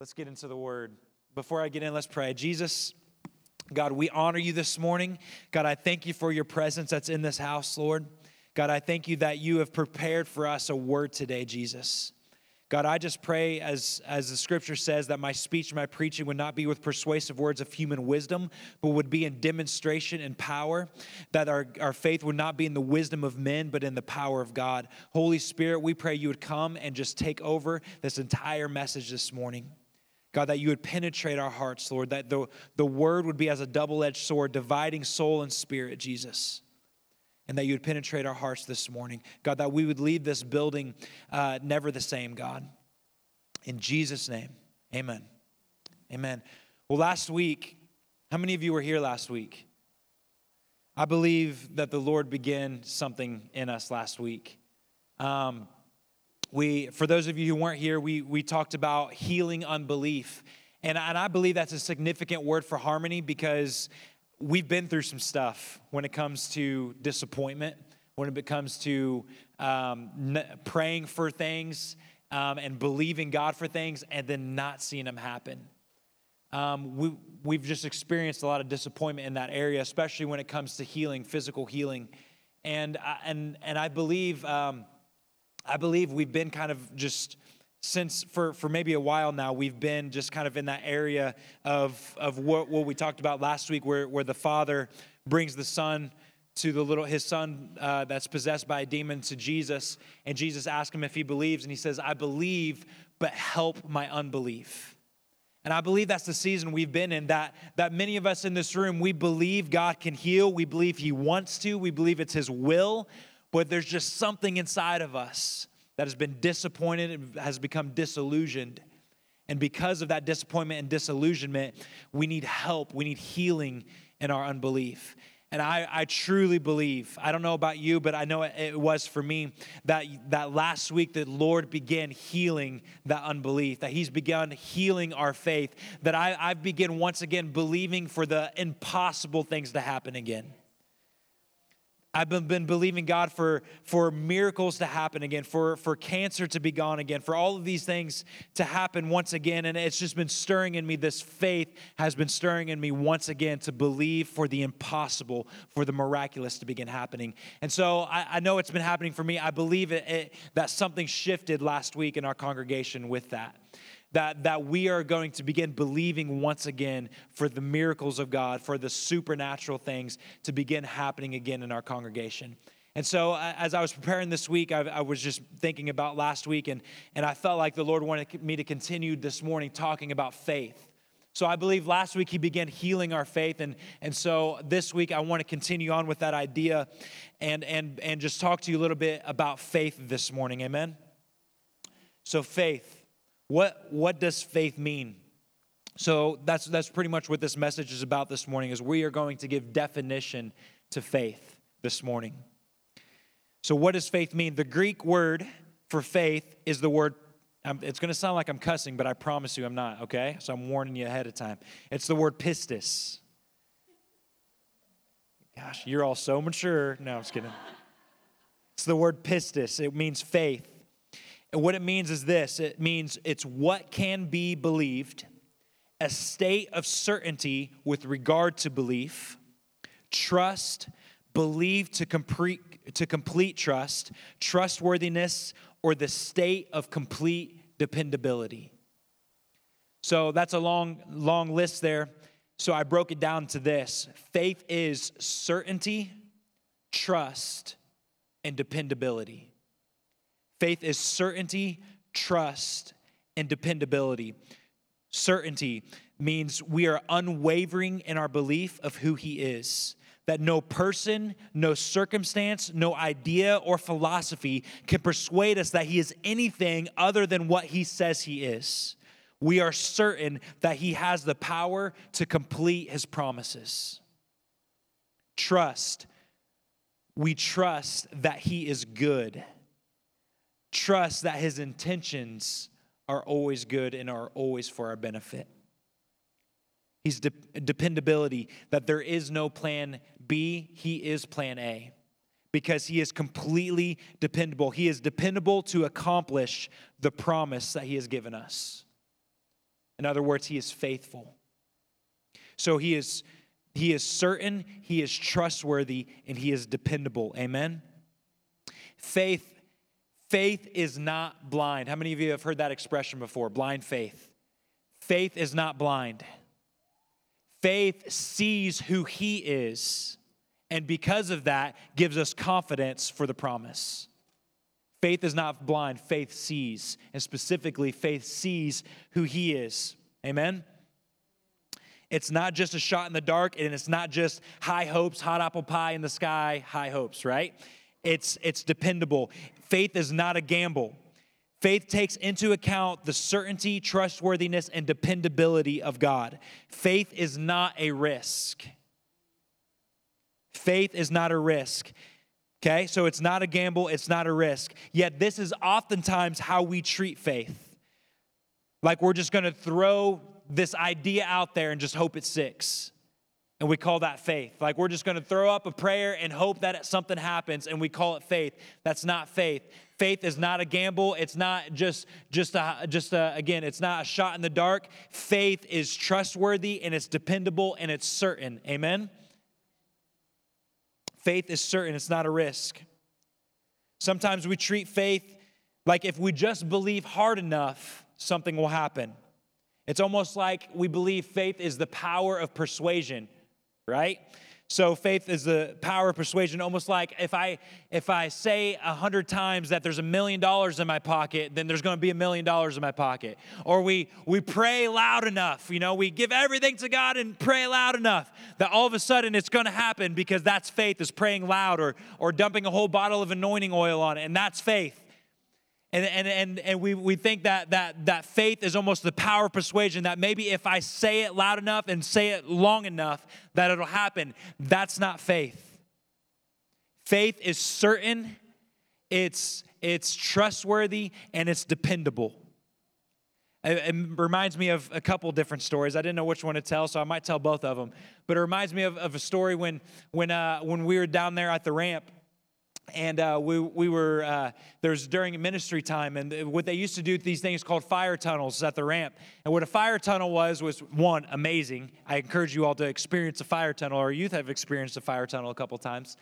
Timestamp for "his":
97.04-97.24, 112.32-112.50, 272.90-273.06, 281.36-281.58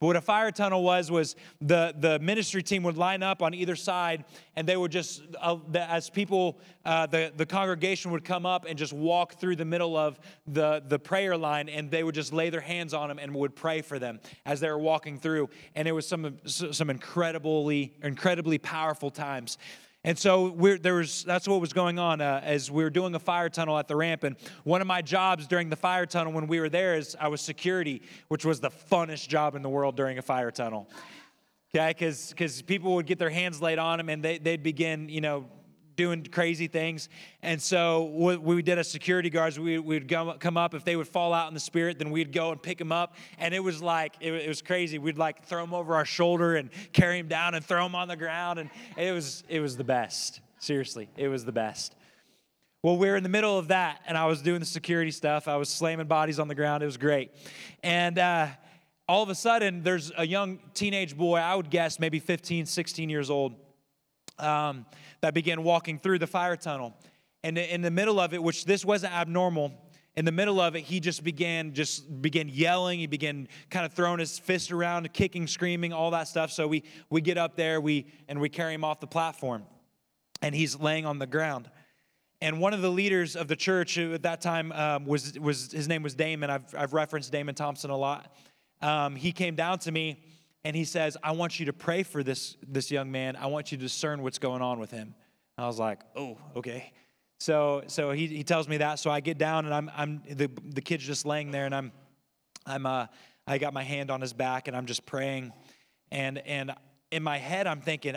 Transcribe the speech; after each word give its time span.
but 0.00 0.06
what 0.06 0.16
a 0.16 0.20
fire 0.20 0.52
tunnel 0.52 0.82
was 0.82 1.10
was 1.10 1.34
the, 1.60 1.94
the 1.98 2.18
ministry 2.20 2.62
team 2.62 2.84
would 2.84 2.96
line 2.96 3.22
up 3.22 3.42
on 3.42 3.52
either 3.52 3.74
side, 3.74 4.24
and 4.54 4.68
they 4.68 4.76
would 4.76 4.92
just, 4.92 5.22
uh, 5.40 5.56
the, 5.70 5.90
as 5.90 6.08
people, 6.08 6.58
uh, 6.84 7.06
the, 7.06 7.32
the 7.36 7.46
congregation 7.46 8.12
would 8.12 8.24
come 8.24 8.46
up 8.46 8.64
and 8.68 8.78
just 8.78 8.92
walk 8.92 9.40
through 9.40 9.56
the 9.56 9.64
middle 9.64 9.96
of 9.96 10.20
the, 10.46 10.82
the 10.86 10.98
prayer 10.98 11.36
line, 11.36 11.68
and 11.68 11.90
they 11.90 12.04
would 12.04 12.14
just 12.14 12.32
lay 12.32 12.48
their 12.48 12.60
hands 12.60 12.94
on 12.94 13.08
them 13.08 13.18
and 13.18 13.34
would 13.34 13.56
pray 13.56 13.82
for 13.82 13.98
them 13.98 14.20
as 14.46 14.60
they 14.60 14.70
were 14.70 14.78
walking 14.78 15.18
through. 15.18 15.50
And 15.74 15.88
it 15.88 15.92
was 15.92 16.06
some 16.06 16.38
some 16.44 16.90
incredibly 16.90 17.92
incredibly 18.02 18.58
powerful 18.58 19.10
times. 19.10 19.58
And 20.04 20.16
so 20.16 20.50
there 20.80 20.94
was 20.94 21.24
that's 21.24 21.48
what 21.48 21.60
was 21.60 21.72
going 21.72 21.98
on 21.98 22.20
uh, 22.20 22.40
as 22.44 22.70
we 22.70 22.84
were 22.84 22.90
doing 22.90 23.14
a 23.14 23.18
fire 23.18 23.48
tunnel 23.48 23.76
at 23.78 23.88
the 23.88 23.96
ramp. 23.96 24.22
And 24.24 24.36
one 24.64 24.80
of 24.80 24.86
my 24.86 25.02
jobs 25.02 25.46
during 25.46 25.68
the 25.68 25.76
fire 25.76 26.06
tunnel 26.06 26.32
when 26.32 26.46
we 26.46 26.60
were 26.60 26.68
there 26.68 26.94
is 26.94 27.16
I 27.20 27.28
was 27.28 27.40
security, 27.40 28.02
which 28.28 28.44
was 28.44 28.60
the 28.60 28.70
funnest 28.70 29.28
job 29.28 29.56
in 29.56 29.62
the 29.62 29.68
world 29.68 29.96
during 29.96 30.18
a 30.18 30.22
fire 30.22 30.50
tunnel. 30.50 30.88
Okay, 31.74 31.88
because 31.88 32.62
people 32.62 32.94
would 32.94 33.06
get 33.06 33.18
their 33.18 33.28
hands 33.28 33.60
laid 33.60 33.78
on 33.78 33.98
them 33.98 34.08
and 34.08 34.24
they, 34.24 34.38
they'd 34.38 34.62
begin, 34.62 35.10
you 35.10 35.20
know, 35.20 35.44
doing 35.98 36.24
crazy 36.24 36.68
things. 36.68 37.08
And 37.42 37.60
so 37.60 38.04
we 38.40 38.62
did 38.62 38.78
as 38.78 38.88
security 38.88 39.28
guards. 39.28 39.58
We 39.58 39.78
would 39.78 40.08
come 40.08 40.56
up. 40.56 40.72
If 40.72 40.84
they 40.84 40.96
would 40.96 41.08
fall 41.08 41.34
out 41.34 41.48
in 41.48 41.54
the 41.54 41.60
spirit, 41.60 41.98
then 41.98 42.10
we'd 42.10 42.32
go 42.32 42.52
and 42.52 42.62
pick 42.62 42.78
them 42.78 42.92
up. 42.92 43.16
And 43.38 43.52
it 43.52 43.60
was 43.60 43.82
like, 43.82 44.14
it 44.20 44.48
was 44.48 44.62
crazy. 44.62 44.98
We'd 44.98 45.18
like 45.18 45.44
throw 45.44 45.60
them 45.60 45.74
over 45.74 45.96
our 45.96 46.04
shoulder 46.06 46.54
and 46.56 46.70
carry 46.92 47.20
them 47.20 47.28
down 47.28 47.54
and 47.54 47.64
throw 47.64 47.82
them 47.82 47.96
on 47.96 48.08
the 48.08 48.16
ground. 48.16 48.60
And 48.60 48.70
it 48.96 49.12
was, 49.12 49.42
it 49.48 49.60
was 49.60 49.76
the 49.76 49.84
best. 49.84 50.40
Seriously, 50.60 51.08
it 51.16 51.28
was 51.28 51.44
the 51.44 51.52
best. 51.52 51.94
Well, 52.82 52.96
we 52.96 53.08
were 53.08 53.16
in 53.16 53.24
the 53.24 53.28
middle 53.28 53.58
of 53.58 53.68
that, 53.68 54.00
and 54.06 54.16
I 54.16 54.26
was 54.26 54.40
doing 54.40 54.60
the 54.60 54.66
security 54.66 55.10
stuff. 55.10 55.48
I 55.48 55.56
was 55.56 55.68
slamming 55.68 56.06
bodies 56.06 56.38
on 56.38 56.46
the 56.46 56.54
ground. 56.54 56.84
It 56.84 56.86
was 56.86 56.96
great. 56.96 57.32
And, 57.82 58.18
uh, 58.18 58.46
all 59.08 59.22
of 59.22 59.30
a 59.30 59.34
sudden, 59.34 59.82
there's 59.82 60.12
a 60.18 60.26
young 60.26 60.58
teenage 60.74 61.16
boy, 61.16 61.38
I 61.38 61.54
would 61.54 61.70
guess 61.70 61.98
maybe 61.98 62.20
15, 62.20 62.66
16 62.66 63.08
years 63.08 63.30
old, 63.30 63.54
um, 64.40 64.86
that 65.20 65.34
began 65.34 65.62
walking 65.62 65.98
through 65.98 66.18
the 66.18 66.26
fire 66.26 66.56
tunnel. 66.56 66.94
And 67.44 67.56
in 67.56 67.82
the 67.82 67.90
middle 67.90 68.18
of 68.18 68.34
it, 68.34 68.42
which 68.42 68.64
this 68.64 68.84
wasn't 68.84 69.14
abnormal, 69.14 69.72
in 70.16 70.24
the 70.24 70.32
middle 70.32 70.60
of 70.60 70.74
it, 70.74 70.80
he 70.80 70.98
just 70.98 71.22
began 71.22 71.72
just 71.74 72.20
began 72.20 72.48
yelling. 72.48 72.98
He 72.98 73.06
began 73.06 73.46
kind 73.70 73.86
of 73.86 73.92
throwing 73.92 74.18
his 74.18 74.36
fist 74.36 74.72
around, 74.72 75.12
kicking, 75.12 75.46
screaming, 75.46 75.92
all 75.92 76.10
that 76.10 76.26
stuff. 76.26 76.50
So 76.50 76.66
we 76.66 76.82
we 77.08 77.20
get 77.20 77.38
up 77.38 77.54
there, 77.54 77.80
we 77.80 78.06
and 78.28 78.40
we 78.40 78.48
carry 78.48 78.74
him 78.74 78.82
off 78.82 78.98
the 78.98 79.06
platform, 79.06 79.62
and 80.42 80.54
he's 80.54 80.78
laying 80.78 81.06
on 81.06 81.20
the 81.20 81.26
ground. 81.26 81.70
And 82.40 82.60
one 82.60 82.74
of 82.74 82.82
the 82.82 82.90
leaders 82.90 83.36
of 83.36 83.46
the 83.46 83.54
church 83.54 83.96
at 83.96 84.22
that 84.22 84.40
time 84.40 84.72
um, 84.72 85.04
was 85.04 85.38
was 85.38 85.70
his 85.70 85.86
name 85.86 86.02
was 86.02 86.16
Damon. 86.16 86.50
I've 86.50 86.74
I've 86.76 86.94
referenced 86.94 87.30
Damon 87.30 87.54
Thompson 87.54 87.90
a 87.90 87.96
lot. 87.96 88.34
Um, 88.82 89.14
he 89.14 89.30
came 89.30 89.54
down 89.54 89.78
to 89.80 89.92
me 89.92 90.20
and 90.64 90.74
he 90.74 90.84
says, 90.84 91.16
I 91.22 91.32
want 91.32 91.60
you 91.60 91.66
to 91.66 91.72
pray 91.72 92.02
for 92.02 92.22
this, 92.22 92.56
this 92.66 92.90
young 92.90 93.10
man. 93.10 93.36
I 93.36 93.46
want 93.46 93.70
you 93.72 93.78
to 93.78 93.82
discern 93.82 94.22
what's 94.22 94.38
going 94.38 94.62
on 94.62 94.78
with 94.80 94.90
him. 94.90 95.14
And 95.56 95.64
I 95.64 95.66
was 95.66 95.78
like, 95.78 96.00
oh, 96.16 96.38
okay. 96.56 96.92
So, 97.40 97.82
so 97.86 98.10
he, 98.10 98.26
he 98.26 98.42
tells 98.42 98.68
me 98.68 98.78
that. 98.78 98.98
So 98.98 99.10
I 99.10 99.20
get 99.20 99.38
down 99.38 99.64
and 99.64 99.74
I'm, 99.74 99.90
I'm 99.96 100.22
the, 100.28 100.50
the 100.64 100.80
kid's 100.80 101.06
just 101.06 101.24
laying 101.24 101.52
there 101.52 101.66
and 101.66 101.74
I'm, 101.74 101.92
I'm, 102.66 102.86
uh, 102.86 103.06
I 103.46 103.58
got 103.58 103.72
my 103.72 103.84
hand 103.84 104.10
on 104.10 104.20
his 104.20 104.32
back 104.32 104.68
and 104.68 104.76
I'm 104.76 104.86
just 104.86 105.06
praying. 105.06 105.52
And, 106.10 106.38
and 106.38 106.72
in 107.10 107.22
my 107.22 107.38
head, 107.38 107.66
I'm 107.66 107.80
thinking, 107.80 108.16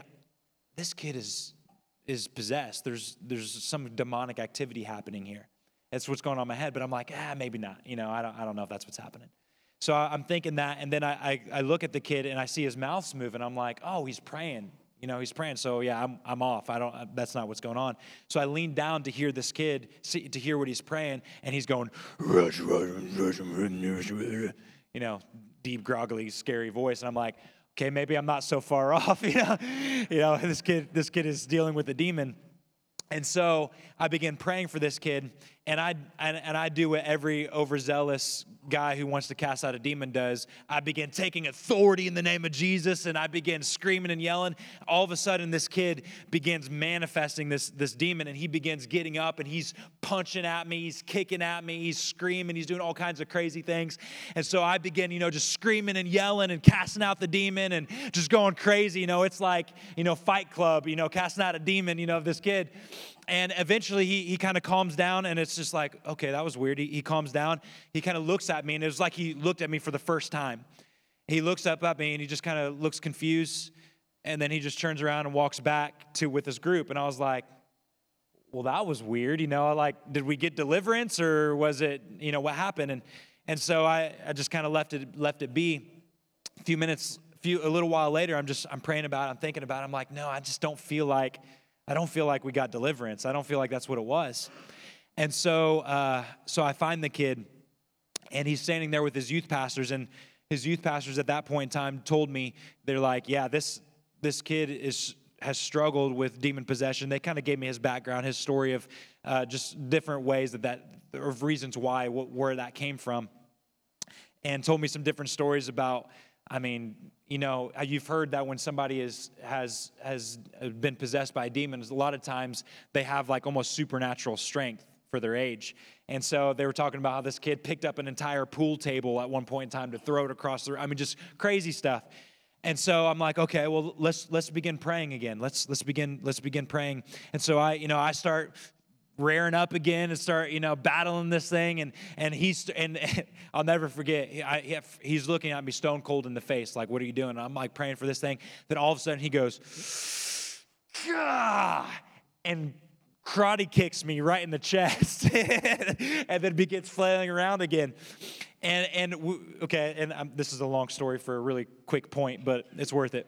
this 0.75 0.93
kid 0.93 1.15
is, 1.15 1.53
is 2.07 2.27
possessed. 2.27 2.83
There's, 2.83 3.15
there's 3.21 3.63
some 3.63 3.95
demonic 3.95 4.39
activity 4.39 4.83
happening 4.83 5.25
here. 5.25 5.47
That's 5.91 6.09
what's 6.09 6.21
going 6.21 6.37
on 6.37 6.43
in 6.43 6.47
my 6.47 6.55
head. 6.55 6.73
But 6.73 6.81
I'm 6.81 6.91
like, 6.91 7.11
ah, 7.15 7.35
maybe 7.37 7.59
not. 7.59 7.81
You 7.85 7.97
know, 7.97 8.09
I 8.09 8.21
don't, 8.21 8.35
I 8.37 8.45
don't 8.45 8.55
know 8.55 8.63
if 8.63 8.69
that's 8.69 8.85
what's 8.85 8.97
happening. 8.97 9.29
So 9.81 9.95
I'm 9.95 10.23
thinking 10.23 10.55
that, 10.55 10.77
and 10.79 10.93
then 10.93 11.03
I, 11.03 11.13
I, 11.13 11.41
I, 11.51 11.61
look 11.61 11.83
at 11.83 11.91
the 11.91 11.99
kid 11.99 12.27
and 12.27 12.39
I 12.39 12.45
see 12.45 12.63
his 12.63 12.77
mouth's 12.77 13.15
moving. 13.15 13.41
I'm 13.41 13.55
like, 13.55 13.81
oh, 13.83 14.05
he's 14.05 14.19
praying. 14.19 14.71
You 14.99 15.07
know, 15.07 15.19
he's 15.19 15.33
praying. 15.33 15.55
So 15.55 15.79
yeah, 15.79 16.03
I'm, 16.03 16.19
I'm 16.23 16.43
off. 16.43 16.69
I 16.69 16.77
don't. 16.77 17.15
That's 17.15 17.33
not 17.33 17.47
what's 17.47 17.61
going 17.61 17.77
on. 17.77 17.97
So 18.29 18.39
I 18.39 18.45
lean 18.45 18.75
down 18.75 19.01
to 19.03 19.11
hear 19.11 19.31
this 19.31 19.51
kid, 19.51 19.89
see, 20.03 20.29
to 20.29 20.39
hear 20.39 20.59
what 20.59 20.67
he's 20.67 20.81
praying, 20.81 21.23
and 21.41 21.55
he's 21.55 21.65
going, 21.65 21.89
you 24.93 24.99
know, 24.99 25.19
deep, 25.63 25.83
groggly, 25.83 26.29
scary 26.29 26.69
voice, 26.69 27.01
and 27.01 27.07
I'm 27.07 27.15
like, 27.15 27.35
okay, 27.75 27.89
maybe 27.89 28.15
I'm 28.15 28.27
not 28.27 28.43
so 28.43 28.61
far 28.61 28.93
off. 28.93 29.23
You 29.23 29.33
know, 29.33 29.57
you 30.11 30.17
know, 30.19 30.37
this 30.37 30.61
kid, 30.61 30.89
this 30.93 31.09
kid 31.09 31.25
is 31.25 31.47
dealing 31.47 31.73
with 31.73 31.89
a 31.89 31.95
demon. 31.95 32.35
And 33.11 33.25
so 33.25 33.71
I 33.99 34.07
begin 34.07 34.37
praying 34.37 34.67
for 34.67 34.79
this 34.79 34.97
kid, 34.97 35.31
and 35.71 35.79
I 35.79 35.95
and, 36.19 36.35
and 36.35 36.57
I 36.57 36.67
do 36.67 36.89
what 36.89 37.05
every 37.05 37.49
overzealous 37.49 38.45
guy 38.69 38.95
who 38.95 39.07
wants 39.07 39.27
to 39.29 39.35
cast 39.35 39.63
out 39.63 39.73
a 39.73 39.79
demon 39.79 40.11
does. 40.11 40.45
I 40.69 40.81
begin 40.81 41.09
taking 41.09 41.47
authority 41.47 42.07
in 42.07 42.13
the 42.13 42.21
name 42.21 42.43
of 42.45 42.51
Jesus, 42.51 43.05
and 43.05 43.17
I 43.17 43.27
begin 43.27 43.63
screaming 43.63 44.11
and 44.11 44.21
yelling. 44.21 44.55
All 44.87 45.03
of 45.03 45.11
a 45.11 45.15
sudden, 45.15 45.49
this 45.49 45.67
kid 45.67 46.03
begins 46.29 46.69
manifesting 46.69 47.49
this, 47.49 47.69
this 47.69 47.93
demon, 47.93 48.27
and 48.27 48.35
he 48.35 48.47
begins 48.47 48.85
getting 48.85 49.17
up 49.17 49.39
and 49.39 49.47
he's 49.47 49.73
punching 50.01 50.45
at 50.45 50.67
me, 50.67 50.81
he's 50.81 51.01
kicking 51.01 51.41
at 51.41 51.63
me, 51.63 51.79
he's 51.79 51.97
screaming, 51.97 52.55
he's 52.55 52.65
doing 52.65 52.81
all 52.81 52.93
kinds 52.93 53.21
of 53.21 53.29
crazy 53.29 53.61
things. 53.61 53.97
And 54.35 54.45
so 54.45 54.61
I 54.61 54.77
begin, 54.77 55.09
you 55.09 55.19
know, 55.19 55.29
just 55.29 55.51
screaming 55.53 55.95
and 55.95 56.07
yelling 56.07 56.51
and 56.51 56.61
casting 56.61 57.01
out 57.01 57.19
the 57.19 57.27
demon 57.27 57.71
and 57.71 57.87
just 58.11 58.29
going 58.29 58.55
crazy. 58.55 58.99
You 58.99 59.07
know, 59.07 59.23
it's 59.23 59.39
like, 59.39 59.69
you 59.95 60.03
know, 60.03 60.15
Fight 60.15 60.51
Club, 60.51 60.87
you 60.87 60.97
know, 60.97 61.07
casting 61.07 61.43
out 61.43 61.55
a 61.55 61.59
demon, 61.59 61.97
you 61.97 62.07
know, 62.07 62.17
of 62.17 62.25
this 62.25 62.41
kid. 62.41 62.69
And 63.27 63.53
eventually 63.57 64.05
he, 64.05 64.23
he 64.23 64.37
kind 64.37 64.57
of 64.57 64.63
calms 64.63 64.95
down, 64.95 65.25
and 65.25 65.39
it's 65.39 65.55
just 65.61 65.73
like, 65.73 65.95
okay, 66.07 66.31
that 66.31 66.43
was 66.43 66.57
weird. 66.57 66.79
He, 66.79 66.87
he 66.87 67.01
calms 67.01 67.31
down. 67.31 67.61
He 67.93 68.01
kind 68.01 68.17
of 68.17 68.25
looks 68.25 68.49
at 68.49 68.65
me, 68.65 68.75
and 68.75 68.83
it 68.83 68.87
was 68.87 68.99
like 68.99 69.13
he 69.13 69.33
looked 69.33 69.61
at 69.61 69.69
me 69.69 69.79
for 69.79 69.91
the 69.91 69.99
first 69.99 70.31
time. 70.31 70.65
He 71.27 71.41
looks 71.41 71.65
up 71.65 71.83
at 71.83 71.99
me, 71.99 72.13
and 72.13 72.21
he 72.21 72.27
just 72.27 72.43
kind 72.43 72.59
of 72.59 72.81
looks 72.81 72.99
confused, 72.99 73.71
and 74.25 74.41
then 74.41 74.51
he 74.51 74.59
just 74.59 74.79
turns 74.79 75.01
around 75.01 75.27
and 75.27 75.35
walks 75.35 75.59
back 75.59 76.13
to 76.15 76.29
with 76.29 76.45
his 76.45 76.59
group. 76.59 76.89
And 76.89 76.97
I 76.97 77.05
was 77.05 77.19
like, 77.19 77.45
well, 78.51 78.63
that 78.63 78.85
was 78.85 79.01
weird. 79.01 79.39
You 79.39 79.47
know, 79.47 79.73
like, 79.73 79.95
did 80.11 80.23
we 80.23 80.35
get 80.35 80.55
deliverance, 80.55 81.19
or 81.19 81.55
was 81.55 81.81
it, 81.81 82.01
you 82.19 82.31
know, 82.31 82.41
what 82.41 82.55
happened? 82.55 82.91
And 82.91 83.01
and 83.47 83.59
so 83.59 83.85
I, 83.85 84.13
I 84.25 84.33
just 84.33 84.51
kind 84.51 84.65
of 84.65 84.71
left 84.71 84.93
it 84.93 85.17
left 85.17 85.41
it 85.41 85.53
be. 85.53 85.87
A 86.59 86.63
few 86.63 86.77
minutes, 86.77 87.17
few 87.41 87.65
a 87.65 87.69
little 87.69 87.89
while 87.89 88.11
later, 88.11 88.35
I'm 88.35 88.45
just 88.45 88.65
I'm 88.71 88.81
praying 88.81 89.05
about 89.05 89.27
it. 89.27 89.31
I'm 89.31 89.37
thinking 89.37 89.63
about 89.63 89.81
it. 89.81 89.85
I'm 89.85 89.91
like, 89.91 90.11
no, 90.11 90.27
I 90.27 90.39
just 90.39 90.61
don't 90.61 90.79
feel 90.79 91.05
like 91.05 91.39
I 91.87 91.93
don't 91.93 92.09
feel 92.09 92.25
like 92.25 92.43
we 92.43 92.51
got 92.51 92.71
deliverance. 92.71 93.25
I 93.25 93.33
don't 93.33 93.45
feel 93.45 93.57
like 93.57 93.71
that's 93.71 93.89
what 93.89 93.97
it 93.97 94.05
was. 94.05 94.49
And 95.17 95.33
so, 95.33 95.79
uh, 95.79 96.23
so 96.45 96.63
I 96.63 96.73
find 96.73 97.03
the 97.03 97.09
kid, 97.09 97.45
and 98.31 98.47
he's 98.47 98.61
standing 98.61 98.91
there 98.91 99.03
with 99.03 99.13
his 99.13 99.31
youth 99.31 99.47
pastors, 99.47 99.91
and 99.91 100.07
his 100.49 100.65
youth 100.65 100.81
pastors 100.81 101.19
at 101.19 101.27
that 101.27 101.45
point 101.45 101.73
in 101.73 101.79
time 101.79 102.01
told 102.03 102.29
me 102.29 102.53
they're 102.85 102.99
like, 102.99 103.27
yeah, 103.27 103.47
this 103.47 103.81
this 104.21 104.41
kid 104.41 104.69
is 104.69 105.15
has 105.41 105.57
struggled 105.57 106.13
with 106.13 106.39
demon 106.39 106.65
possession. 106.65 107.09
They 107.09 107.19
kind 107.19 107.39
of 107.39 107.43
gave 107.43 107.57
me 107.59 107.67
his 107.67 107.79
background, 107.79 108.25
his 108.25 108.37
story 108.37 108.73
of 108.73 108.87
uh, 109.25 109.45
just 109.45 109.89
different 109.89 110.23
ways 110.23 110.51
that 110.53 110.61
that 110.61 110.85
of 111.13 111.43
reasons 111.43 111.77
why 111.77 112.07
where 112.07 112.55
that 112.55 112.73
came 112.73 112.97
from, 112.97 113.29
and 114.43 114.63
told 114.63 114.79
me 114.81 114.87
some 114.87 115.03
different 115.03 115.29
stories 115.29 115.67
about. 115.67 116.09
I 116.49 116.59
mean, 116.59 116.95
you 117.27 117.37
know, 117.37 117.71
uh, 117.79 117.83
you've 117.83 118.07
heard 118.07 118.31
that 118.31 118.45
when 118.45 118.57
somebody 118.57 118.99
is, 118.99 119.31
has, 119.41 119.93
has 120.03 120.37
uh, 120.61 120.67
been 120.67 120.97
possessed 120.97 121.33
by 121.33 121.47
demons, 121.47 121.91
a 121.91 121.93
lot 121.93 122.13
of 122.13 122.21
times 122.21 122.65
they 122.91 123.03
have 123.03 123.29
like 123.29 123.45
almost 123.45 123.71
supernatural 123.71 124.35
strength 124.35 124.85
for 125.11 125.19
their 125.19 125.35
age. 125.35 125.75
And 126.07 126.23
so 126.23 126.53
they 126.53 126.65
were 126.65 126.73
talking 126.73 126.97
about 126.97 127.13
how 127.13 127.21
this 127.21 127.37
kid 127.37 127.63
picked 127.63 127.85
up 127.85 127.99
an 127.99 128.07
entire 128.07 128.45
pool 128.45 128.77
table 128.77 129.21
at 129.21 129.29
one 129.29 129.45
point 129.45 129.73
in 129.73 129.79
time 129.79 129.91
to 129.91 129.99
throw 129.99 130.25
it 130.25 130.31
across 130.31 130.65
the, 130.65 130.71
room. 130.71 130.81
I 130.81 130.87
mean, 130.87 130.97
just 130.97 131.17
crazy 131.37 131.71
stuff. 131.71 132.03
And 132.63 132.79
so 132.79 133.07
I'm 133.07 133.19
like, 133.19 133.37
okay, 133.37 133.67
well, 133.67 133.93
let's 133.97 134.29
let's 134.29 134.49
begin 134.49 134.77
praying 134.77 135.13
again. 135.13 135.39
Let's 135.39 135.67
let's 135.67 135.83
begin 135.83 136.19
let's 136.23 136.39
begin 136.39 136.65
praying. 136.65 137.03
And 137.33 137.41
so 137.41 137.57
I, 137.57 137.73
you 137.73 137.87
know, 137.87 137.97
I 137.97 138.11
start 138.11 138.55
rearing 139.17 139.53
up 139.53 139.73
again 139.73 140.09
and 140.09 140.19
start, 140.19 140.51
you 140.51 140.59
know, 140.59 140.75
battling 140.75 141.29
this 141.29 141.49
thing. 141.49 141.81
And 141.81 141.91
and 142.17 142.33
he's 142.33 142.69
and, 142.69 142.97
and 142.97 143.25
I'll 143.53 143.63
never 143.63 143.89
forget. 143.89 144.29
I, 144.45 144.81
he's 145.01 145.27
looking 145.27 145.51
at 145.51 145.63
me 145.63 145.71
stone 145.71 146.01
cold 146.01 146.27
in 146.27 146.35
the 146.35 146.41
face, 146.41 146.75
like, 146.75 146.89
"What 146.89 147.01
are 147.01 147.05
you 147.05 147.13
doing?" 147.13 147.31
And 147.31 147.41
I'm 147.41 147.55
like 147.55 147.73
praying 147.73 147.95
for 147.95 148.05
this 148.05 148.19
thing. 148.19 148.37
Then 148.67 148.77
all 148.77 148.91
of 148.91 148.99
a 148.99 149.01
sudden 149.01 149.19
he 149.19 149.29
goes, 149.29 149.59
Gah! 151.05 151.89
and 152.45 152.73
karate 153.31 153.69
kicks 153.69 154.03
me 154.03 154.19
right 154.19 154.43
in 154.43 154.49
the 154.49 154.59
chest, 154.59 155.25
and 155.33 156.43
then 156.43 156.53
begins 156.53 156.89
flailing 156.89 157.29
around 157.29 157.61
again. 157.61 157.93
And 158.61 158.87
and 158.93 159.39
okay, 159.63 159.95
and 159.97 160.13
um, 160.13 160.31
this 160.35 160.53
is 160.53 160.59
a 160.59 160.65
long 160.65 160.89
story 160.89 161.17
for 161.17 161.35
a 161.35 161.39
really 161.39 161.65
quick 161.85 162.11
point, 162.11 162.43
but 162.43 162.67
it's 162.77 162.91
worth 162.91 163.15
it. 163.15 163.27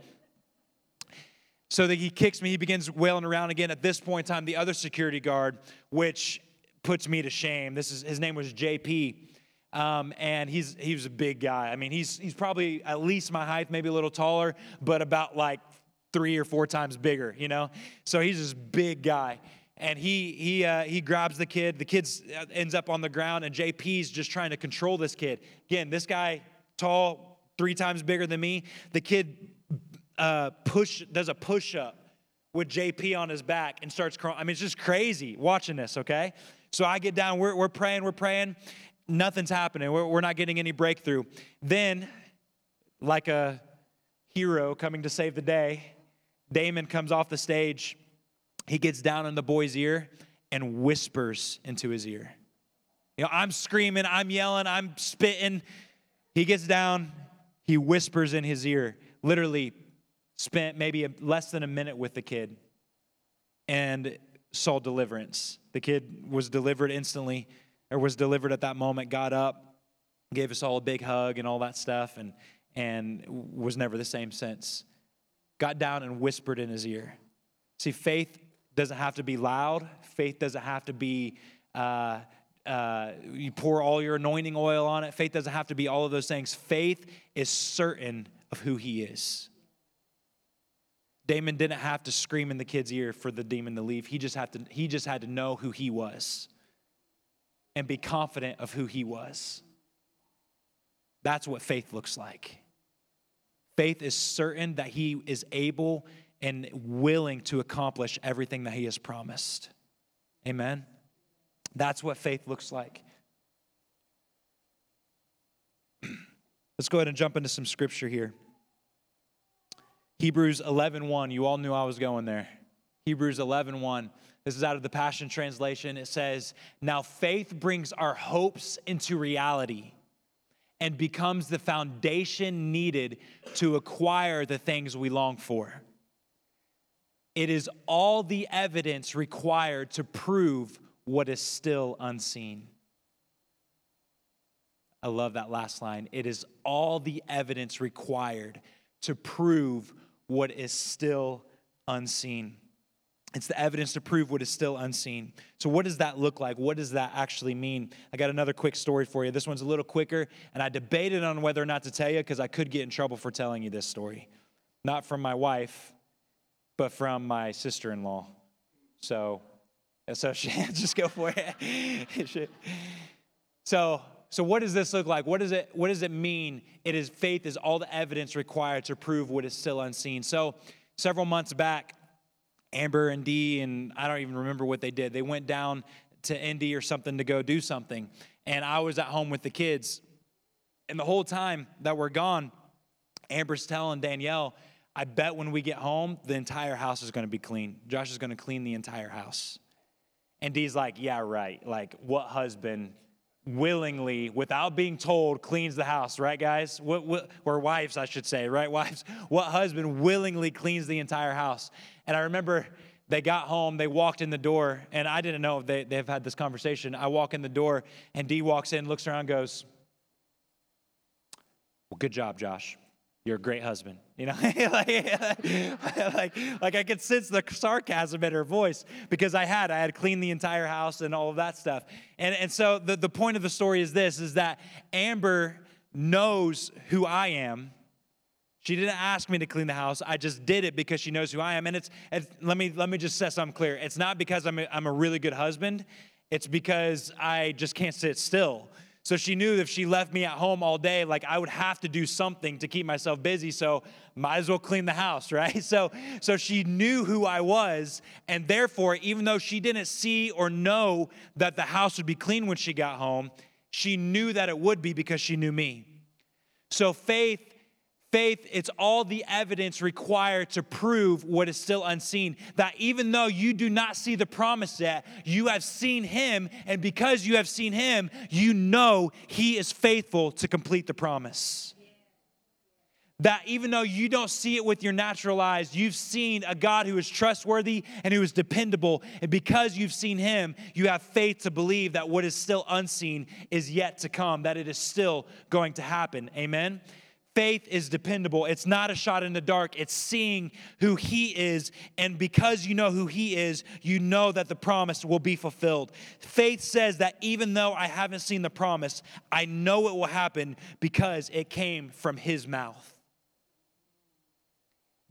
So 1.70 1.88
that 1.88 1.96
he 1.96 2.10
kicks 2.10 2.42
me, 2.42 2.50
he 2.50 2.58
begins 2.58 2.92
wailing 2.92 3.24
around 3.24 3.50
again. 3.50 3.72
At 3.72 3.82
this 3.82 4.00
point 4.00 4.30
in 4.30 4.36
time, 4.36 4.46
the 4.46 4.58
other 4.58 4.74
security 4.74 5.20
guard, 5.20 5.58
which 5.90 6.42
puts 6.84 7.08
me 7.08 7.22
to 7.22 7.30
shame. 7.30 7.74
This 7.74 7.92
is 7.92 8.04
his 8.04 8.20
name 8.20 8.36
was 8.36 8.54
JP. 8.54 9.30
Um, 9.72 10.14
and 10.20 10.50
he's 10.50 10.76
he 10.80 10.94
was 10.94 11.06
a 11.06 11.10
big 11.10 11.40
guy. 11.40 11.72
I 11.72 11.78
mean, 11.78 11.92
he's 11.92 12.20
he's 12.20 12.36
probably 12.36 12.84
at 12.84 13.02
least 13.02 13.32
my 13.32 13.46
height, 13.46 13.72
maybe 13.72 13.90
a 13.90 13.94
little 13.94 14.12
taller, 14.12 14.54
but 14.82 15.02
about 15.02 15.36
like 15.36 15.62
three 16.12 16.38
or 16.38 16.46
four 16.46 16.68
times 16.68 16.96
bigger. 16.96 17.34
You 17.36 17.48
know, 17.48 17.72
so 18.06 18.20
he's 18.20 18.38
this 18.38 18.54
big 18.54 19.02
guy. 19.02 19.40
And 19.78 19.98
he 19.98 20.34
he 20.34 20.66
uh, 20.66 20.84
he 20.84 21.02
grabs 21.02 21.38
the 21.38 21.46
kid. 21.46 21.80
The 21.80 21.86
kid 21.86 22.08
ends 22.52 22.76
up 22.76 22.90
on 22.90 23.02
the 23.02 23.10
ground, 23.10 23.44
and 23.44 23.54
JP's 23.54 24.10
just 24.10 24.30
trying 24.30 24.52
to 24.52 24.58
control 24.58 24.98
this 24.98 25.16
kid. 25.16 25.40
Again, 25.70 25.90
this 25.90 26.06
guy 26.06 26.42
tall, 26.78 27.40
three 27.58 27.74
times 27.74 28.04
bigger 28.04 28.28
than 28.28 28.40
me. 28.40 28.64
The 28.92 29.02
kid 29.02 29.50
uh, 30.18 30.52
push 30.64 31.04
does 31.12 31.30
a 31.30 31.36
push 31.36 31.76
up 31.76 32.04
with 32.54 32.70
JP 32.70 33.18
on 33.18 33.30
his 33.30 33.42
back 33.42 33.80
and 33.82 33.92
starts 33.92 34.16
crawling. 34.16 34.40
I 34.40 34.44
mean, 34.44 34.52
it's 34.52 34.60
just 34.60 34.78
crazy 34.78 35.36
watching 35.38 35.76
this, 35.76 35.98
okay? 35.98 36.34
So 36.72 36.86
I 36.86 37.00
get 37.00 37.16
down, 37.16 37.40
we're, 37.40 37.56
we're 37.56 37.70
praying, 37.70 38.04
we're 38.04 38.12
praying. 38.12 38.56
Nothing's 39.08 39.50
happening. 39.50 39.92
We're, 39.92 40.06
we're 40.06 40.22
not 40.22 40.36
getting 40.36 40.60
any 40.60 40.72
breakthrough. 40.72 41.24
Then, 41.62 42.08
like 43.02 43.28
a 43.28 43.62
hero 44.30 44.76
coming 44.76 45.04
to 45.04 45.10
save 45.10 45.36
the 45.36 45.42
day, 45.42 45.94
Damon 46.52 46.86
comes 46.86 47.12
off 47.12 47.30
the 47.30 47.38
stage. 47.38 47.98
He 48.68 48.78
gets 48.78 49.02
down 49.02 49.26
in 49.26 49.36
the 49.36 49.44
boy's 49.44 49.76
ear 49.76 50.10
and 50.52 50.84
whispers 50.84 51.60
into 51.64 51.90
his 51.90 52.08
ear. 52.08 52.34
You 53.18 53.26
know, 53.26 53.30
I'm 53.32 53.52
screaming, 53.52 54.06
I'm 54.08 54.30
yelling, 54.30 54.68
I'm 54.68 54.94
spitting. 54.98 55.62
He 56.34 56.46
gets 56.46 56.66
down, 56.66 57.12
he 57.64 57.78
whispers 57.78 58.34
in 58.34 58.44
his 58.44 58.66
ear, 58.66 58.98
literally 59.22 59.74
spent 60.38 60.78
maybe 60.78 61.08
less 61.20 61.52
than 61.52 61.64
a 61.64 61.68
minute 61.68 61.98
with 61.98 62.14
the 62.14 62.22
kid 62.22 62.58
and 63.68 64.18
saw 64.52 64.80
deliverance. 64.80 65.60
The 65.74 65.80
kid 65.80 66.26
was 66.30 66.50
delivered 66.50 66.92
instantly, 66.92 67.48
or 67.92 68.00
was 68.00 68.16
delivered 68.16 68.52
at 68.52 68.62
that 68.62 68.76
moment, 68.76 69.10
got 69.10 69.34
up, 69.34 69.76
gave 70.34 70.52
us 70.52 70.64
all 70.64 70.78
a 70.78 70.82
big 70.82 71.02
hug 71.02 71.38
and 71.38 71.48
all 71.48 71.60
that 71.60 71.78
stuff, 71.78 72.18
and, 72.18 72.34
and 72.76 73.24
was 73.28 73.78
never 73.78 73.98
the 73.98 74.06
same 74.06 74.32
since. 74.32 74.84
Got 75.60 75.78
down 75.78 76.04
and 76.04 76.20
whispered 76.20 76.60
in 76.60 76.70
his 76.70 76.86
ear. 76.88 77.18
See, 77.80 77.92
faith 77.92 78.38
doesn't 78.76 78.98
have 78.98 79.16
to 79.16 79.24
be 79.24 79.38
loud, 79.38 79.88
faith 80.16 80.40
doesn't 80.40 80.62
have 80.62 80.86
to 80.86 80.94
be. 80.94 81.38
Uh, 81.74 82.20
uh, 82.66 83.12
you 83.34 83.52
pour 83.52 83.82
all 83.82 84.02
your 84.02 84.16
anointing 84.16 84.56
oil 84.56 84.88
on 84.88 85.04
it. 85.04 85.14
Faith 85.14 85.34
doesn't 85.34 85.52
have 85.52 85.68
to 85.68 85.76
be 85.76 85.90
all 85.90 86.06
of 86.06 86.12
those 86.12 86.28
things. 86.28 86.54
Faith 86.54 87.06
is 87.36 87.50
certain 87.50 88.26
of 88.54 88.62
who 88.62 88.78
he 88.78 89.04
is. 89.04 89.50
Damon 91.26 91.58
didn't 91.58 91.80
have 91.80 92.04
to 92.04 92.12
scream 92.12 92.52
in 92.52 92.58
the 92.58 92.66
kid's 92.66 92.92
ear 92.92 93.14
for 93.14 93.32
the 93.32 93.44
demon 93.44 93.76
to 93.76 93.82
leave. 93.82 94.08
He 94.08 94.18
just 94.18 94.36
had 94.36 94.54
to, 94.54 94.62
he 94.70 94.88
just 94.88 95.06
had 95.06 95.22
to 95.22 95.28
know 95.28 95.56
who 95.56 95.72
he 95.72 95.90
was 95.90 96.48
and 97.76 97.88
be 97.88 97.98
confident 97.98 98.60
of 98.60 98.74
who 98.74 98.86
he 98.86 99.04
was. 99.04 99.62
That's 101.24 101.48
what 101.48 101.62
faith 101.62 101.94
looks 101.94 102.18
like. 102.18 102.58
Faith 103.78 104.02
is 104.02 104.14
certain 104.14 104.76
that 104.76 104.88
he 104.88 105.22
is 105.26 105.46
able 105.52 106.06
and 106.44 106.70
willing 106.74 107.42
to 107.42 107.60
accomplish 107.62 108.20
everything 108.22 108.66
that 108.66 108.74
he 108.74 108.84
has 108.84 109.00
promised. 109.00 109.70
Amen. 110.48 110.86
That's 111.74 112.04
what 112.04 112.18
faith 112.18 112.42
looks 112.48 112.72
like. 112.72 113.02
Let's 116.78 116.90
go 116.90 117.00
ahead 117.00 117.08
and 117.08 117.16
jump 117.16 117.38
into 117.38 117.48
some 117.50 117.66
scripture 117.66 118.10
here. 118.10 118.34
Hebrews 120.20 120.62
11:1. 120.62 121.32
You 121.32 121.46
all 121.46 121.58
knew 121.58 121.74
I 121.74 121.86
was 121.86 121.98
going 121.98 122.26
there. 122.26 122.48
Hebrews 123.06 123.40
11:1. 123.40 124.12
This 124.44 124.58
is 124.58 124.64
out 124.64 124.76
of 124.76 124.84
the 124.84 124.90
Passion 124.90 125.30
Translation. 125.30 125.96
It 125.98 126.10
says, 126.10 126.54
"Now 126.82 127.02
faith 127.02 127.56
brings 127.58 127.94
our 127.94 128.14
hopes 128.14 128.78
into 128.86 129.18
reality 129.18 129.94
and 130.82 130.98
becomes 130.98 131.48
the 131.48 131.60
foundation 131.60 132.74
needed 132.74 133.18
to 133.56 133.78
acquire 133.78 134.46
the 134.46 134.58
things 134.58 134.98
we 134.98 135.08
long 135.08 135.38
for. 135.38 135.82
It 137.36 137.50
is 137.50 137.70
all 137.88 138.24
the 138.24 138.48
evidence 138.52 139.16
required 139.16 139.92
to 139.92 140.04
prove 140.04 140.80
what 141.06 141.30
is 141.30 141.42
still 141.42 141.96
unseen." 142.00 142.68
I 145.02 145.08
love 145.08 145.34
that 145.34 145.52
last 145.52 145.82
line. 145.82 146.08
It 146.14 146.26
is 146.26 146.46
all 146.64 147.00
the 147.00 147.22
evidence 147.28 147.82
required 147.82 148.62
to 149.02 149.16
prove 149.16 149.94
what 150.28 150.50
is 150.52 150.72
still 150.72 151.44
unseen. 151.90 152.56
It's 153.36 153.48
the 153.48 153.60
evidence 153.60 153.94
to 153.94 154.02
prove 154.02 154.32
what 154.32 154.42
is 154.42 154.50
still 154.50 154.78
unseen. 154.78 155.34
So, 155.60 155.68
what 155.70 155.86
does 155.86 155.98
that 155.98 156.20
look 156.20 156.40
like? 156.40 156.58
What 156.58 156.78
does 156.78 156.92
that 156.92 157.12
actually 157.16 157.56
mean? 157.56 157.92
I 158.14 158.18
got 158.18 158.30
another 158.30 158.54
quick 158.54 158.76
story 158.76 159.06
for 159.06 159.26
you. 159.26 159.32
This 159.32 159.48
one's 159.48 159.62
a 159.62 159.66
little 159.66 159.84
quicker, 159.84 160.28
and 160.54 160.62
I 160.62 160.70
debated 160.70 161.24
on 161.24 161.42
whether 161.42 161.62
or 161.62 161.66
not 161.66 161.84
to 161.84 161.92
tell 161.92 162.10
you 162.10 162.20
because 162.20 162.40
I 162.40 162.48
could 162.48 162.70
get 162.70 162.84
in 162.84 162.90
trouble 162.90 163.18
for 163.18 163.32
telling 163.32 163.64
you 163.64 163.70
this 163.70 163.88
story. 163.88 164.30
Not 164.86 165.06
from 165.06 165.22
my 165.22 165.34
wife, 165.34 165.94
but 166.78 166.92
from 166.92 167.28
my 167.28 167.52
sister 167.52 167.92
in 167.92 168.04
law. 168.04 168.28
So, 169.02 169.42
so 170.14 170.34
she 170.34 170.50
just 170.50 170.96
go 170.96 171.08
for 171.08 171.34
it. 171.36 172.50
so 173.66 174.02
so 174.34 174.44
what 174.44 174.62
does 174.62 174.74
this 174.74 174.94
look 174.94 175.06
like? 175.06 175.28
What 175.28 175.42
does 175.42 175.52
it 175.52 175.70
what 175.74 175.90
does 175.90 176.02
it 176.02 176.10
mean? 176.10 176.64
It 176.84 176.96
is 176.96 177.10
faith 177.10 177.46
is 177.46 177.56
all 177.56 177.78
the 177.78 177.94
evidence 177.94 178.36
required 178.36 178.86
to 178.86 178.96
prove 178.96 179.30
what 179.30 179.46
is 179.46 179.54
still 179.54 179.82
unseen. 179.82 180.24
So 180.24 180.56
several 180.98 181.26
months 181.26 181.54
back, 181.54 181.94
Amber 182.74 183.10
and 183.10 183.24
Dee 183.24 183.62
and 183.62 183.94
I 183.96 184.08
don't 184.08 184.22
even 184.22 184.36
remember 184.36 184.66
what 184.66 184.82
they 184.82 184.90
did. 184.90 185.14
They 185.14 185.22
went 185.22 185.46
down 185.46 185.84
to 186.24 186.40
Indy 186.40 186.74
or 186.74 186.82
something 186.82 187.20
to 187.20 187.24
go 187.24 187.44
do 187.44 187.62
something. 187.62 188.10
And 188.48 188.66
I 188.66 188.80
was 188.80 188.98
at 188.98 189.06
home 189.06 189.30
with 189.30 189.44
the 189.44 189.52
kids. 189.52 190.02
And 190.90 191.00
the 191.00 191.06
whole 191.06 191.24
time 191.24 191.68
that 191.82 191.96
we're 191.96 192.10
gone, 192.10 192.52
Amber's 193.30 193.68
telling 193.68 194.02
Danielle, 194.02 194.56
I 194.96 195.06
bet 195.06 195.36
when 195.36 195.52
we 195.52 195.62
get 195.62 195.78
home, 195.78 196.20
the 196.26 196.36
entire 196.36 196.76
house 196.76 197.02
is 197.02 197.12
going 197.12 197.24
to 197.24 197.30
be 197.30 197.40
clean. 197.40 197.78
Josh 197.88 198.12
is 198.12 198.18
going 198.18 198.30
to 198.30 198.36
clean 198.36 198.64
the 198.64 198.76
entire 198.76 199.10
house. 199.10 199.58
And 200.42 200.54
Dee's 200.54 200.76
like, 200.76 200.96
yeah, 201.00 201.20
right. 201.20 201.66
Like, 201.66 201.96
what 202.02 202.28
husband 202.28 202.94
willingly, 203.46 204.30
without 204.30 204.76
being 204.76 204.98
told, 204.98 205.42
cleans 205.42 205.76
the 205.76 205.84
house, 205.84 206.20
right, 206.20 206.40
guys? 206.40 206.80
What, 206.80 207.06
what, 207.06 207.32
or 207.44 207.60
wives, 207.60 207.98
I 207.98 208.06
should 208.06 208.26
say, 208.26 208.48
right? 208.48 208.70
Wives, 208.72 209.04
what 209.30 209.46
husband 209.46 210.02
willingly 210.02 210.52
cleans 210.52 210.86
the 210.86 211.00
entire 211.00 211.34
house? 211.34 211.72
And 212.06 212.16
I 212.16 212.22
remember 212.22 212.68
they 213.10 213.22
got 213.22 213.48
home, 213.48 213.78
they 213.78 213.88
walked 213.88 214.22
in 214.22 214.30
the 214.30 214.38
door, 214.38 214.84
and 214.92 215.08
I 215.08 215.22
didn't 215.22 215.42
know 215.42 215.62
they, 215.62 215.84
they've 215.84 216.08
had 216.08 216.24
this 216.24 216.36
conversation. 216.36 216.94
I 216.96 217.08
walk 217.08 217.34
in 217.34 217.42
the 217.42 217.50
door, 217.50 217.84
and 218.14 218.28
Dee 218.28 218.42
walks 218.42 218.74
in, 218.74 218.88
looks 218.88 219.08
around, 219.08 219.28
goes, 219.28 219.66
Well, 221.90 221.98
good 221.98 222.12
job, 222.12 222.38
Josh. 222.38 222.78
You're 223.26 223.38
a 223.38 223.40
great 223.40 223.64
husband. 223.64 224.00
You 224.18 224.26
know, 224.26 224.36
like, 224.72 225.22
like, 226.14 226.38
like 226.62 226.76
I 226.76 226.84
could 226.84 227.02
sense 227.02 227.30
the 227.30 227.42
sarcasm 227.50 228.22
in 228.24 228.34
her 228.34 228.44
voice 228.44 228.84
because 229.10 229.34
I 229.34 229.46
had, 229.46 229.72
I 229.72 229.80
had 229.80 229.96
cleaned 229.96 230.22
the 230.22 230.32
entire 230.32 230.68
house 230.68 231.00
and 231.00 231.16
all 231.16 231.30
of 231.30 231.38
that 231.38 231.58
stuff. 231.58 231.86
And, 232.20 232.36
and 232.36 232.52
so 232.52 232.80
the, 232.80 232.98
the 232.98 233.10
point 233.10 233.38
of 233.38 233.44
the 233.44 233.50
story 233.50 233.82
is 233.82 233.94
this, 233.94 234.20
is 234.20 234.34
that 234.34 234.60
Amber 234.92 235.58
knows 235.94 236.72
who 236.90 237.06
I 237.06 237.28
am. 237.28 237.72
She 238.60 238.76
didn't 238.76 239.02
ask 239.02 239.30
me 239.30 239.38
to 239.38 239.46
clean 239.46 239.68
the 239.68 239.74
house. 239.74 240.02
I 240.06 240.18
just 240.18 240.46
did 240.46 240.66
it 240.66 240.76
because 240.76 241.00
she 241.00 241.12
knows 241.12 241.32
who 241.32 241.40
I 241.40 241.54
am. 241.54 241.66
And 241.66 241.76
it's, 241.78 241.90
it's 242.12 242.28
let 242.42 242.58
me 242.58 242.72
let 242.74 242.90
me 242.90 242.98
just 242.98 243.18
set 243.18 243.34
something 243.34 243.54
clear. 243.54 243.76
It's 243.76 243.98
not 243.98 244.18
because 244.18 244.46
I'm 244.46 244.58
a, 244.58 244.68
I'm 244.72 244.88
a 244.88 244.92
really 244.92 245.20
good 245.20 245.34
husband. 245.34 245.86
It's 246.32 246.48
because 246.48 247.12
I 247.20 247.54
just 247.54 247.76
can't 247.76 247.94
sit 247.94 248.18
still. 248.18 248.70
So 249.04 249.18
she 249.18 249.36
knew 249.36 249.58
if 249.58 249.70
she 249.70 249.86
left 249.86 250.14
me 250.14 250.24
at 250.24 250.32
home 250.32 250.64
all 250.64 250.78
day, 250.78 251.04
like 251.04 251.26
I 251.26 251.38
would 251.38 251.50
have 251.50 251.80
to 251.82 251.90
do 251.90 252.06
something 252.06 252.58
to 252.60 252.70
keep 252.70 252.86
myself 252.86 253.22
busy. 253.22 253.52
So 253.52 253.84
might 254.16 254.38
as 254.38 254.48
well 254.48 254.60
clean 254.60 254.86
the 254.86 254.94
house, 254.94 255.32
right? 255.32 255.62
So, 255.62 255.92
so 256.22 256.38
she 256.38 256.64
knew 256.64 257.04
who 257.04 257.26
I 257.26 257.42
was. 257.42 258.02
And 258.30 258.48
therefore, 258.48 258.96
even 258.98 259.26
though 259.26 259.40
she 259.40 259.60
didn't 259.60 259.86
see 259.86 260.32
or 260.32 260.50
know 260.50 261.10
that 261.36 261.58
the 261.58 261.64
house 261.64 261.98
would 261.98 262.06
be 262.06 262.16
clean 262.16 262.48
when 262.48 262.56
she 262.58 262.74
got 262.74 262.98
home, 262.98 263.30
she 263.72 263.98
knew 263.98 264.32
that 264.34 264.48
it 264.48 264.58
would 264.58 264.82
be 264.82 264.94
because 264.94 265.20
she 265.20 265.36
knew 265.36 265.52
me. 265.52 265.86
So 266.72 266.94
faith 266.94 267.53
Faith, 268.14 268.48
it's 268.52 268.70
all 268.78 269.04
the 269.04 269.26
evidence 269.28 269.82
required 269.82 270.52
to 270.52 270.62
prove 270.62 271.24
what 271.24 271.50
is 271.50 271.58
still 271.58 271.84
unseen. 271.84 272.38
That 272.58 272.76
even 272.78 273.12
though 273.12 273.26
you 273.26 273.54
do 273.54 273.72
not 273.72 273.96
see 273.96 274.14
the 274.14 274.28
promise 274.28 274.80
yet, 274.80 275.04
you 275.26 275.48
have 275.48 275.64
seen 275.64 276.04
him, 276.04 276.48
and 276.68 276.80
because 276.80 277.26
you 277.26 277.38
have 277.38 277.50
seen 277.50 277.74
him, 277.74 278.12
you 278.30 278.54
know 278.54 279.12
he 279.26 279.58
is 279.58 279.72
faithful 279.72 280.32
to 280.34 280.48
complete 280.48 280.86
the 280.86 280.94
promise. 280.94 281.74
That 283.22 283.42
even 283.48 283.72
though 283.72 283.82
you 283.82 284.10
don't 284.10 284.30
see 284.30 284.58
it 284.58 284.64
with 284.64 284.84
your 284.84 284.94
natural 284.94 285.42
eyes, 285.42 285.76
you've 285.76 285.96
seen 285.96 286.44
a 286.44 286.54
God 286.54 286.86
who 286.86 287.00
is 287.00 287.10
trustworthy 287.10 287.84
and 288.04 288.14
who 288.14 288.22
is 288.22 288.32
dependable. 288.32 289.02
And 289.24 289.32
because 289.32 289.76
you've 289.76 289.92
seen 289.92 290.20
him, 290.20 290.54
you 290.76 290.88
have 290.88 291.02
faith 291.02 291.40
to 291.40 291.52
believe 291.52 291.94
that 291.94 292.10
what 292.10 292.26
is 292.26 292.36
still 292.36 292.64
unseen 292.70 293.26
is 293.50 293.72
yet 293.72 293.98
to 294.00 294.10
come, 294.10 294.44
that 294.44 294.56
it 294.56 294.68
is 294.68 294.78
still 294.78 295.26
going 295.50 295.74
to 295.74 295.82
happen. 295.82 296.30
Amen. 296.38 296.80
Faith 297.36 297.68
is 297.68 297.90
dependable. 297.90 298.46
It's 298.46 298.66
not 298.66 298.92
a 298.92 298.96
shot 298.96 299.24
in 299.24 299.34
the 299.34 299.42
dark. 299.42 299.80
It's 299.80 299.94
seeing 299.94 300.52
who 300.80 300.96
He 300.96 301.30
is. 301.30 301.72
And 301.98 302.18
because 302.18 302.66
you 302.66 302.76
know 302.76 302.92
who 302.92 303.08
He 303.08 303.36
is, 303.36 303.64
you 303.82 304.00
know 304.00 304.32
that 304.32 304.50
the 304.50 304.56
promise 304.56 305.04
will 305.04 305.20
be 305.20 305.36
fulfilled. 305.36 305.92
Faith 306.20 306.62
says 306.62 307.00
that 307.00 307.18
even 307.22 307.54
though 307.54 307.74
I 307.74 307.88
haven't 307.88 308.20
seen 308.20 308.44
the 308.44 308.50
promise, 308.50 309.02
I 309.32 309.46
know 309.46 309.88
it 309.88 309.96
will 309.96 310.06
happen 310.06 310.58
because 310.80 311.30
it 311.34 311.50
came 311.50 311.90
from 311.90 312.18
His 312.18 312.48
mouth 312.48 312.93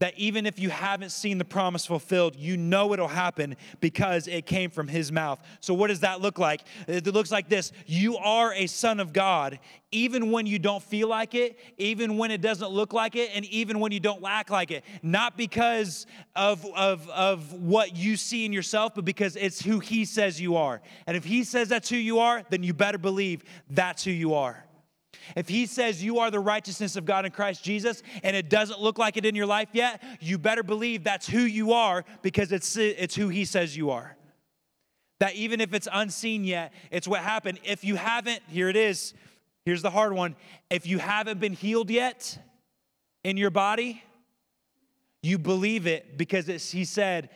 that 0.03 0.19
even 0.19 0.47
if 0.47 0.59
you 0.59 0.69
haven't 0.69 1.11
seen 1.11 1.39
the 1.39 1.45
promise 1.45 1.87
fulfilled, 1.87 2.35
you 2.35 2.57
know 2.57 2.93
it'll 2.93 3.07
happen 3.07 3.55
because 3.79 4.27
it 4.27 4.47
came 4.47 4.69
from 4.69 4.89
his 4.89 5.13
mouth. 5.13 5.41
So, 5.61 5.75
what 5.75 5.87
does 5.87 6.01
that 6.01 6.21
look 6.21 6.41
like? 6.41 6.63
It 6.89 7.07
looks 7.07 7.31
like 7.31 7.49
this 7.49 7.71
You 7.87 8.17
are 8.17 8.53
a 8.53 8.67
son 8.67 8.99
of 8.99 9.13
God, 9.13 9.61
even 9.93 10.33
when 10.33 10.45
you 10.45 10.59
don't 10.59 10.83
feel 10.83 11.07
like 11.07 11.37
it, 11.37 11.57
even 11.79 12.17
when 12.19 12.33
it 12.33 12.41
doesn't 12.41 12.71
look 12.71 12.93
like 12.93 13.15
it, 13.15 13.31
and 13.33 13.45
even 13.45 13.79
when 13.79 13.93
you 13.93 14.01
don't 14.01 14.21
lack 14.21 14.51
like 14.51 14.73
it. 14.73 14.83
Not 15.05 15.37
because 15.37 16.09
of, 16.35 16.67
of, 16.75 17.09
of 17.11 17.53
what 17.53 17.97
you 17.97 18.17
see 18.17 18.45
in 18.45 18.53
yourself, 18.53 18.97
but 18.97 19.05
because 19.05 19.37
it's 19.37 19.63
who 19.63 19.79
he 19.79 20.05
says 20.05 20.41
you 20.41 20.57
are. 20.57 20.83
And 21.07 21.17
if 21.17 21.23
he 21.23 21.45
says 21.45 21.69
that's 21.69 21.89
who 21.89 21.97
you 21.97 22.19
are, 22.19 22.43
then 22.51 22.65
you 22.65 22.75
better 22.75 22.99
believe 22.99 23.45
that's 23.71 24.03
who 24.03 24.11
you 24.11 24.35
are. 24.35 24.65
If 25.37 25.49
he 25.49 25.67
says 25.67 26.03
you 26.03 26.19
are 26.19 26.31
the 26.31 26.41
righteousness 26.41 26.97
of 26.97 27.05
God 27.05 27.25
in 27.25 27.33
Christ 27.33 27.63
Jesus 27.63 28.03
and 28.23 28.37
it 28.37 28.49
doesn't 28.49 28.81
look 28.81 28.99
like 28.99 29.17
it 29.17 29.25
in 29.25 29.35
your 29.35 29.47
life 29.47 29.69
yet, 29.73 30.03
you 30.21 30.39
better 30.39 30.63
believe 30.63 31.05
that's 31.05 31.29
who 31.29 31.41
you 31.41 31.73
are 31.73 32.05
because 32.23 32.53
it's, 32.53 32.77
it's 32.77 33.15
who 33.15 33.29
he 33.29 33.45
says 33.45 33.77
you 33.77 33.91
are. 33.91 34.17
That 35.21 35.35
even 35.35 35.61
if 35.61 35.73
it's 35.73 35.89
unseen 35.93 36.45
yet, 36.45 36.73
it's 36.91 37.07
what 37.07 37.21
happened. 37.21 37.61
If 37.65 37.85
you 37.85 37.95
haven't, 37.97 38.41
here 38.49 38.69
it 38.69 38.77
is. 38.77 39.15
Here's 39.65 39.83
the 39.83 39.91
hard 39.91 40.13
one. 40.13 40.35
If 40.71 40.87
you 40.87 40.99
haven't 40.99 41.39
been 41.39 41.53
healed 41.53 41.91
yet 41.91 42.39
in 43.23 43.37
your 43.37 43.51
body, 43.51 44.03
you 45.23 45.39
believe 45.39 45.87
it 45.87 46.19
because 46.19 46.47
he 46.73 46.85
said 46.85 47.31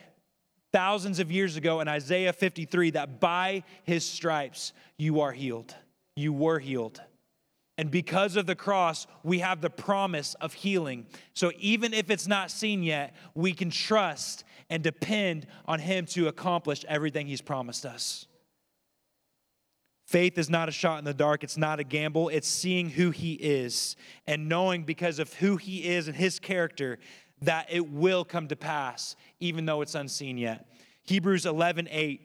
thousands 0.73 1.19
of 1.19 1.31
years 1.31 1.55
ago 1.55 1.79
in 1.79 1.87
Isaiah 1.87 2.33
53 2.33 2.91
that 2.91 3.21
by 3.21 3.63
his 3.83 4.05
stripes 4.05 4.73
you 4.97 5.21
are 5.21 5.31
healed. 5.31 5.73
You 6.17 6.33
were 6.33 6.59
healed. 6.59 7.01
And 7.77 7.91
because 7.91 8.35
of 8.35 8.47
the 8.47 8.55
cross, 8.55 9.05
we 9.23 9.39
have 9.39 9.61
the 9.61 9.69
promise 9.69 10.33
of 10.35 10.53
healing. 10.53 11.05
So 11.33 11.51
even 11.59 11.93
if 11.93 12.09
it's 12.09 12.27
not 12.27 12.49
seen 12.49 12.81
yet, 12.81 13.15
we 13.35 13.53
can 13.53 13.69
trust 13.69 14.43
and 14.69 14.81
depend 14.83 15.45
on 15.65 15.79
Him 15.79 16.05
to 16.07 16.27
accomplish 16.27 16.83
everything 16.87 17.27
He's 17.27 17.41
promised 17.41 17.85
us. 17.85 18.25
Faith 20.07 20.37
is 20.37 20.49
not 20.49 20.69
a 20.69 20.71
shot 20.71 20.99
in 20.99 21.05
the 21.05 21.13
dark, 21.13 21.43
it's 21.43 21.57
not 21.57 21.79
a 21.79 21.83
gamble, 21.83 22.29
it's 22.29 22.47
seeing 22.47 22.89
who 22.89 23.11
He 23.11 23.33
is 23.33 23.95
and 24.25 24.49
knowing 24.49 24.83
because 24.83 25.19
of 25.19 25.33
who 25.33 25.57
He 25.57 25.85
is 25.85 26.07
and 26.07 26.15
His 26.15 26.39
character 26.39 26.97
that 27.41 27.67
it 27.69 27.91
will 27.91 28.25
come 28.25 28.47
to 28.47 28.55
pass, 28.55 29.15
even 29.39 29.65
though 29.65 29.81
it's 29.81 29.93
unseen 29.93 30.37
yet. 30.37 30.65
Hebrews 31.03 31.45
11 31.45 31.89
8. 31.91 32.21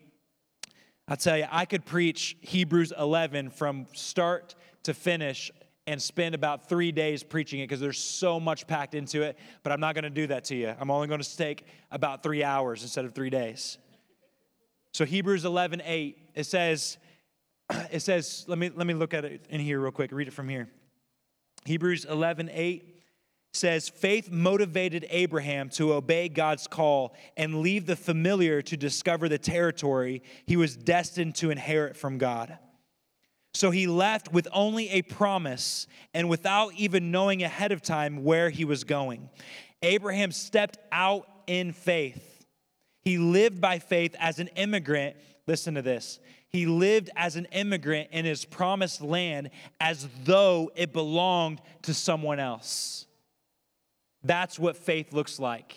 I'll 1.08 1.16
tell 1.16 1.36
you, 1.36 1.46
I 1.50 1.64
could 1.66 1.84
preach 1.84 2.36
Hebrews 2.40 2.92
11 2.96 3.50
from 3.50 3.86
start 3.92 4.54
to 4.84 4.94
finish 4.94 5.50
and 5.86 6.00
spend 6.00 6.34
about 6.34 6.68
three 6.68 6.92
days 6.92 7.22
preaching 7.22 7.60
it 7.60 7.64
because 7.64 7.80
there's 7.80 7.98
so 7.98 8.38
much 8.38 8.66
packed 8.66 8.94
into 8.94 9.22
it, 9.22 9.36
but 9.62 9.72
I'm 9.72 9.80
not 9.80 9.94
going 9.94 10.04
to 10.04 10.10
do 10.10 10.28
that 10.28 10.44
to 10.44 10.54
you. 10.54 10.72
I'm 10.78 10.90
only 10.90 11.08
going 11.08 11.20
to 11.20 11.36
take 11.36 11.66
about 11.90 12.22
three 12.22 12.44
hours 12.44 12.82
instead 12.82 13.04
of 13.04 13.14
three 13.14 13.30
days. 13.30 13.78
So 14.92 15.04
Hebrews 15.04 15.44
11, 15.44 15.82
8, 15.84 16.18
it 16.34 16.44
says, 16.44 16.98
it 17.90 18.00
says, 18.00 18.44
let 18.46 18.58
me, 18.58 18.70
let 18.74 18.86
me 18.86 18.94
look 18.94 19.14
at 19.14 19.24
it 19.24 19.44
in 19.50 19.60
here 19.60 19.80
real 19.80 19.90
quick, 19.90 20.12
read 20.12 20.28
it 20.28 20.34
from 20.34 20.48
here. 20.48 20.68
Hebrews 21.64 22.04
11, 22.04 22.50
8 22.52 23.02
says, 23.52 23.88
Faith 23.88 24.30
motivated 24.30 25.06
Abraham 25.10 25.68
to 25.70 25.94
obey 25.94 26.28
God's 26.28 26.66
call 26.66 27.14
and 27.36 27.60
leave 27.60 27.86
the 27.86 27.96
familiar 27.96 28.62
to 28.62 28.76
discover 28.76 29.28
the 29.28 29.38
territory 29.38 30.22
he 30.46 30.56
was 30.56 30.76
destined 30.76 31.34
to 31.36 31.50
inherit 31.50 31.96
from 31.96 32.18
God. 32.18 32.58
So 33.54 33.70
he 33.70 33.86
left 33.86 34.32
with 34.32 34.48
only 34.52 34.88
a 34.90 35.02
promise 35.02 35.86
and 36.14 36.28
without 36.28 36.72
even 36.74 37.10
knowing 37.10 37.42
ahead 37.42 37.72
of 37.72 37.82
time 37.82 38.24
where 38.24 38.50
he 38.50 38.64
was 38.64 38.84
going. 38.84 39.28
Abraham 39.82 40.32
stepped 40.32 40.78
out 40.90 41.26
in 41.46 41.72
faith. 41.72 42.46
He 43.02 43.18
lived 43.18 43.60
by 43.60 43.78
faith 43.78 44.14
as 44.18 44.38
an 44.38 44.48
immigrant. 44.56 45.16
Listen 45.46 45.74
to 45.74 45.82
this. 45.82 46.18
He 46.48 46.66
lived 46.66 47.10
as 47.16 47.36
an 47.36 47.46
immigrant 47.46 48.10
in 48.12 48.24
his 48.24 48.44
promised 48.44 49.00
land 49.00 49.50
as 49.80 50.08
though 50.24 50.70
it 50.76 50.92
belonged 50.92 51.60
to 51.82 51.94
someone 51.94 52.38
else. 52.38 53.06
That's 54.22 54.58
what 54.58 54.76
faith 54.76 55.12
looks 55.12 55.38
like. 55.38 55.76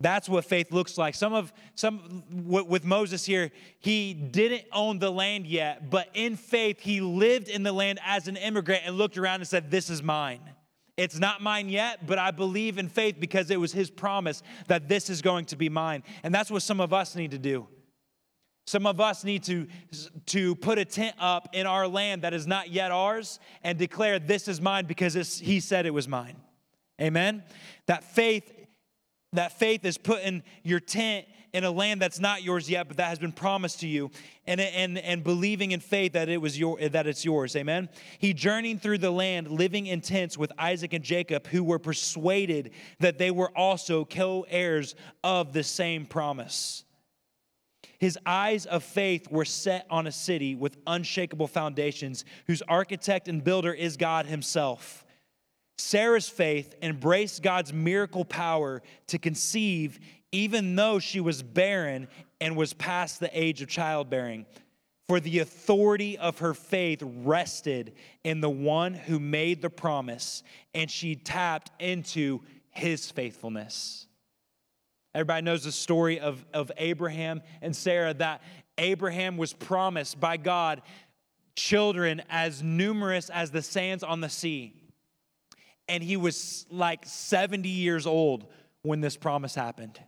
That's 0.00 0.28
what 0.28 0.44
faith 0.44 0.72
looks 0.72 0.98
like. 0.98 1.14
Some 1.14 1.32
of 1.32 1.52
some 1.74 2.24
with 2.46 2.84
Moses 2.84 3.24
here, 3.24 3.52
he 3.78 4.12
didn't 4.12 4.64
own 4.72 4.98
the 4.98 5.10
land 5.10 5.46
yet, 5.46 5.88
but 5.88 6.08
in 6.14 6.36
faith 6.36 6.80
he 6.80 7.00
lived 7.00 7.48
in 7.48 7.62
the 7.62 7.72
land 7.72 8.00
as 8.04 8.28
an 8.28 8.36
immigrant 8.36 8.82
and 8.84 8.98
looked 8.98 9.16
around 9.16 9.36
and 9.36 9.48
said, 9.48 9.70
"This 9.70 9.90
is 9.90 10.02
mine." 10.02 10.40
It's 10.96 11.18
not 11.18 11.42
mine 11.42 11.68
yet, 11.68 12.06
but 12.06 12.18
I 12.18 12.30
believe 12.30 12.78
in 12.78 12.88
faith 12.88 13.16
because 13.18 13.50
it 13.50 13.58
was 13.58 13.72
his 13.72 13.90
promise 13.90 14.42
that 14.68 14.88
this 14.88 15.10
is 15.10 15.22
going 15.22 15.46
to 15.46 15.56
be 15.56 15.68
mine. 15.68 16.04
And 16.22 16.32
that's 16.32 16.50
what 16.50 16.62
some 16.62 16.80
of 16.80 16.92
us 16.92 17.16
need 17.16 17.32
to 17.32 17.38
do. 17.38 17.66
Some 18.66 18.86
of 18.86 19.00
us 19.00 19.24
need 19.24 19.42
to, 19.44 19.66
to 20.26 20.54
put 20.54 20.78
a 20.78 20.84
tent 20.84 21.16
up 21.18 21.48
in 21.52 21.66
our 21.66 21.86
land 21.86 22.22
that 22.22 22.32
is 22.32 22.46
not 22.46 22.70
yet 22.70 22.92
ours 22.92 23.38
and 23.62 23.78
declare, 23.78 24.18
This 24.18 24.48
is 24.48 24.60
mine 24.60 24.86
because 24.86 25.38
he 25.38 25.60
said 25.60 25.84
it 25.84 25.92
was 25.92 26.08
mine. 26.08 26.36
Amen? 27.00 27.42
That 27.86 28.04
faith, 28.04 28.53
that 29.34 29.58
faith 29.58 29.84
is 29.84 29.98
putting 29.98 30.42
your 30.62 30.80
tent 30.80 31.26
in 31.52 31.62
a 31.62 31.70
land 31.70 32.02
that's 32.02 32.18
not 32.18 32.42
yours 32.42 32.68
yet, 32.68 32.88
but 32.88 32.96
that 32.96 33.08
has 33.08 33.20
been 33.20 33.30
promised 33.30 33.78
to 33.80 33.86
you, 33.86 34.10
and, 34.44 34.60
and, 34.60 34.98
and 34.98 35.22
believing 35.22 35.70
in 35.70 35.78
faith 35.78 36.14
that 36.14 36.28
it 36.28 36.38
was 36.38 36.58
your 36.58 36.76
that 36.88 37.06
it's 37.06 37.24
yours. 37.24 37.54
Amen. 37.54 37.88
He 38.18 38.34
journeyed 38.34 38.82
through 38.82 38.98
the 38.98 39.12
land, 39.12 39.48
living 39.48 39.86
in 39.86 40.00
tents 40.00 40.36
with 40.36 40.50
Isaac 40.58 40.92
and 40.92 41.04
Jacob, 41.04 41.46
who 41.46 41.62
were 41.62 41.78
persuaded 41.78 42.72
that 42.98 43.18
they 43.18 43.30
were 43.30 43.56
also 43.56 44.04
co-heirs 44.04 44.96
of 45.22 45.52
the 45.52 45.62
same 45.62 46.06
promise. 46.06 46.84
His 47.98 48.18
eyes 48.26 48.66
of 48.66 48.82
faith 48.82 49.30
were 49.30 49.44
set 49.44 49.86
on 49.88 50.08
a 50.08 50.12
city 50.12 50.56
with 50.56 50.76
unshakable 50.88 51.46
foundations, 51.46 52.24
whose 52.48 52.62
architect 52.62 53.28
and 53.28 53.42
builder 53.42 53.72
is 53.72 53.96
God 53.96 54.26
Himself. 54.26 55.03
Sarah's 55.76 56.28
faith 56.28 56.74
embraced 56.82 57.42
God's 57.42 57.72
miracle 57.72 58.24
power 58.24 58.82
to 59.08 59.18
conceive 59.18 59.98
even 60.32 60.74
though 60.74 60.98
she 60.98 61.20
was 61.20 61.42
barren 61.42 62.08
and 62.40 62.56
was 62.56 62.72
past 62.72 63.20
the 63.20 63.30
age 63.32 63.62
of 63.62 63.68
childbearing. 63.68 64.46
For 65.06 65.20
the 65.20 65.40
authority 65.40 66.18
of 66.18 66.38
her 66.38 66.54
faith 66.54 67.02
rested 67.02 67.92
in 68.24 68.40
the 68.40 68.50
one 68.50 68.94
who 68.94 69.20
made 69.20 69.62
the 69.62 69.70
promise, 69.70 70.42
and 70.74 70.90
she 70.90 71.14
tapped 71.14 71.70
into 71.78 72.40
his 72.70 73.10
faithfulness. 73.10 74.06
Everybody 75.14 75.42
knows 75.42 75.62
the 75.62 75.72
story 75.72 76.18
of, 76.18 76.44
of 76.52 76.72
Abraham 76.78 77.42
and 77.62 77.76
Sarah 77.76 78.14
that 78.14 78.42
Abraham 78.78 79.36
was 79.36 79.52
promised 79.52 80.18
by 80.18 80.36
God 80.36 80.82
children 81.54 82.22
as 82.28 82.62
numerous 82.62 83.30
as 83.30 83.52
the 83.52 83.62
sands 83.62 84.02
on 84.02 84.20
the 84.20 84.28
sea. 84.28 84.74
And 85.88 86.02
he 86.02 86.16
was 86.16 86.66
like 86.70 87.04
70 87.04 87.68
years 87.68 88.06
old 88.06 88.46
when 88.82 89.00
this 89.00 89.16
promise 89.16 89.54
happened. 89.54 89.98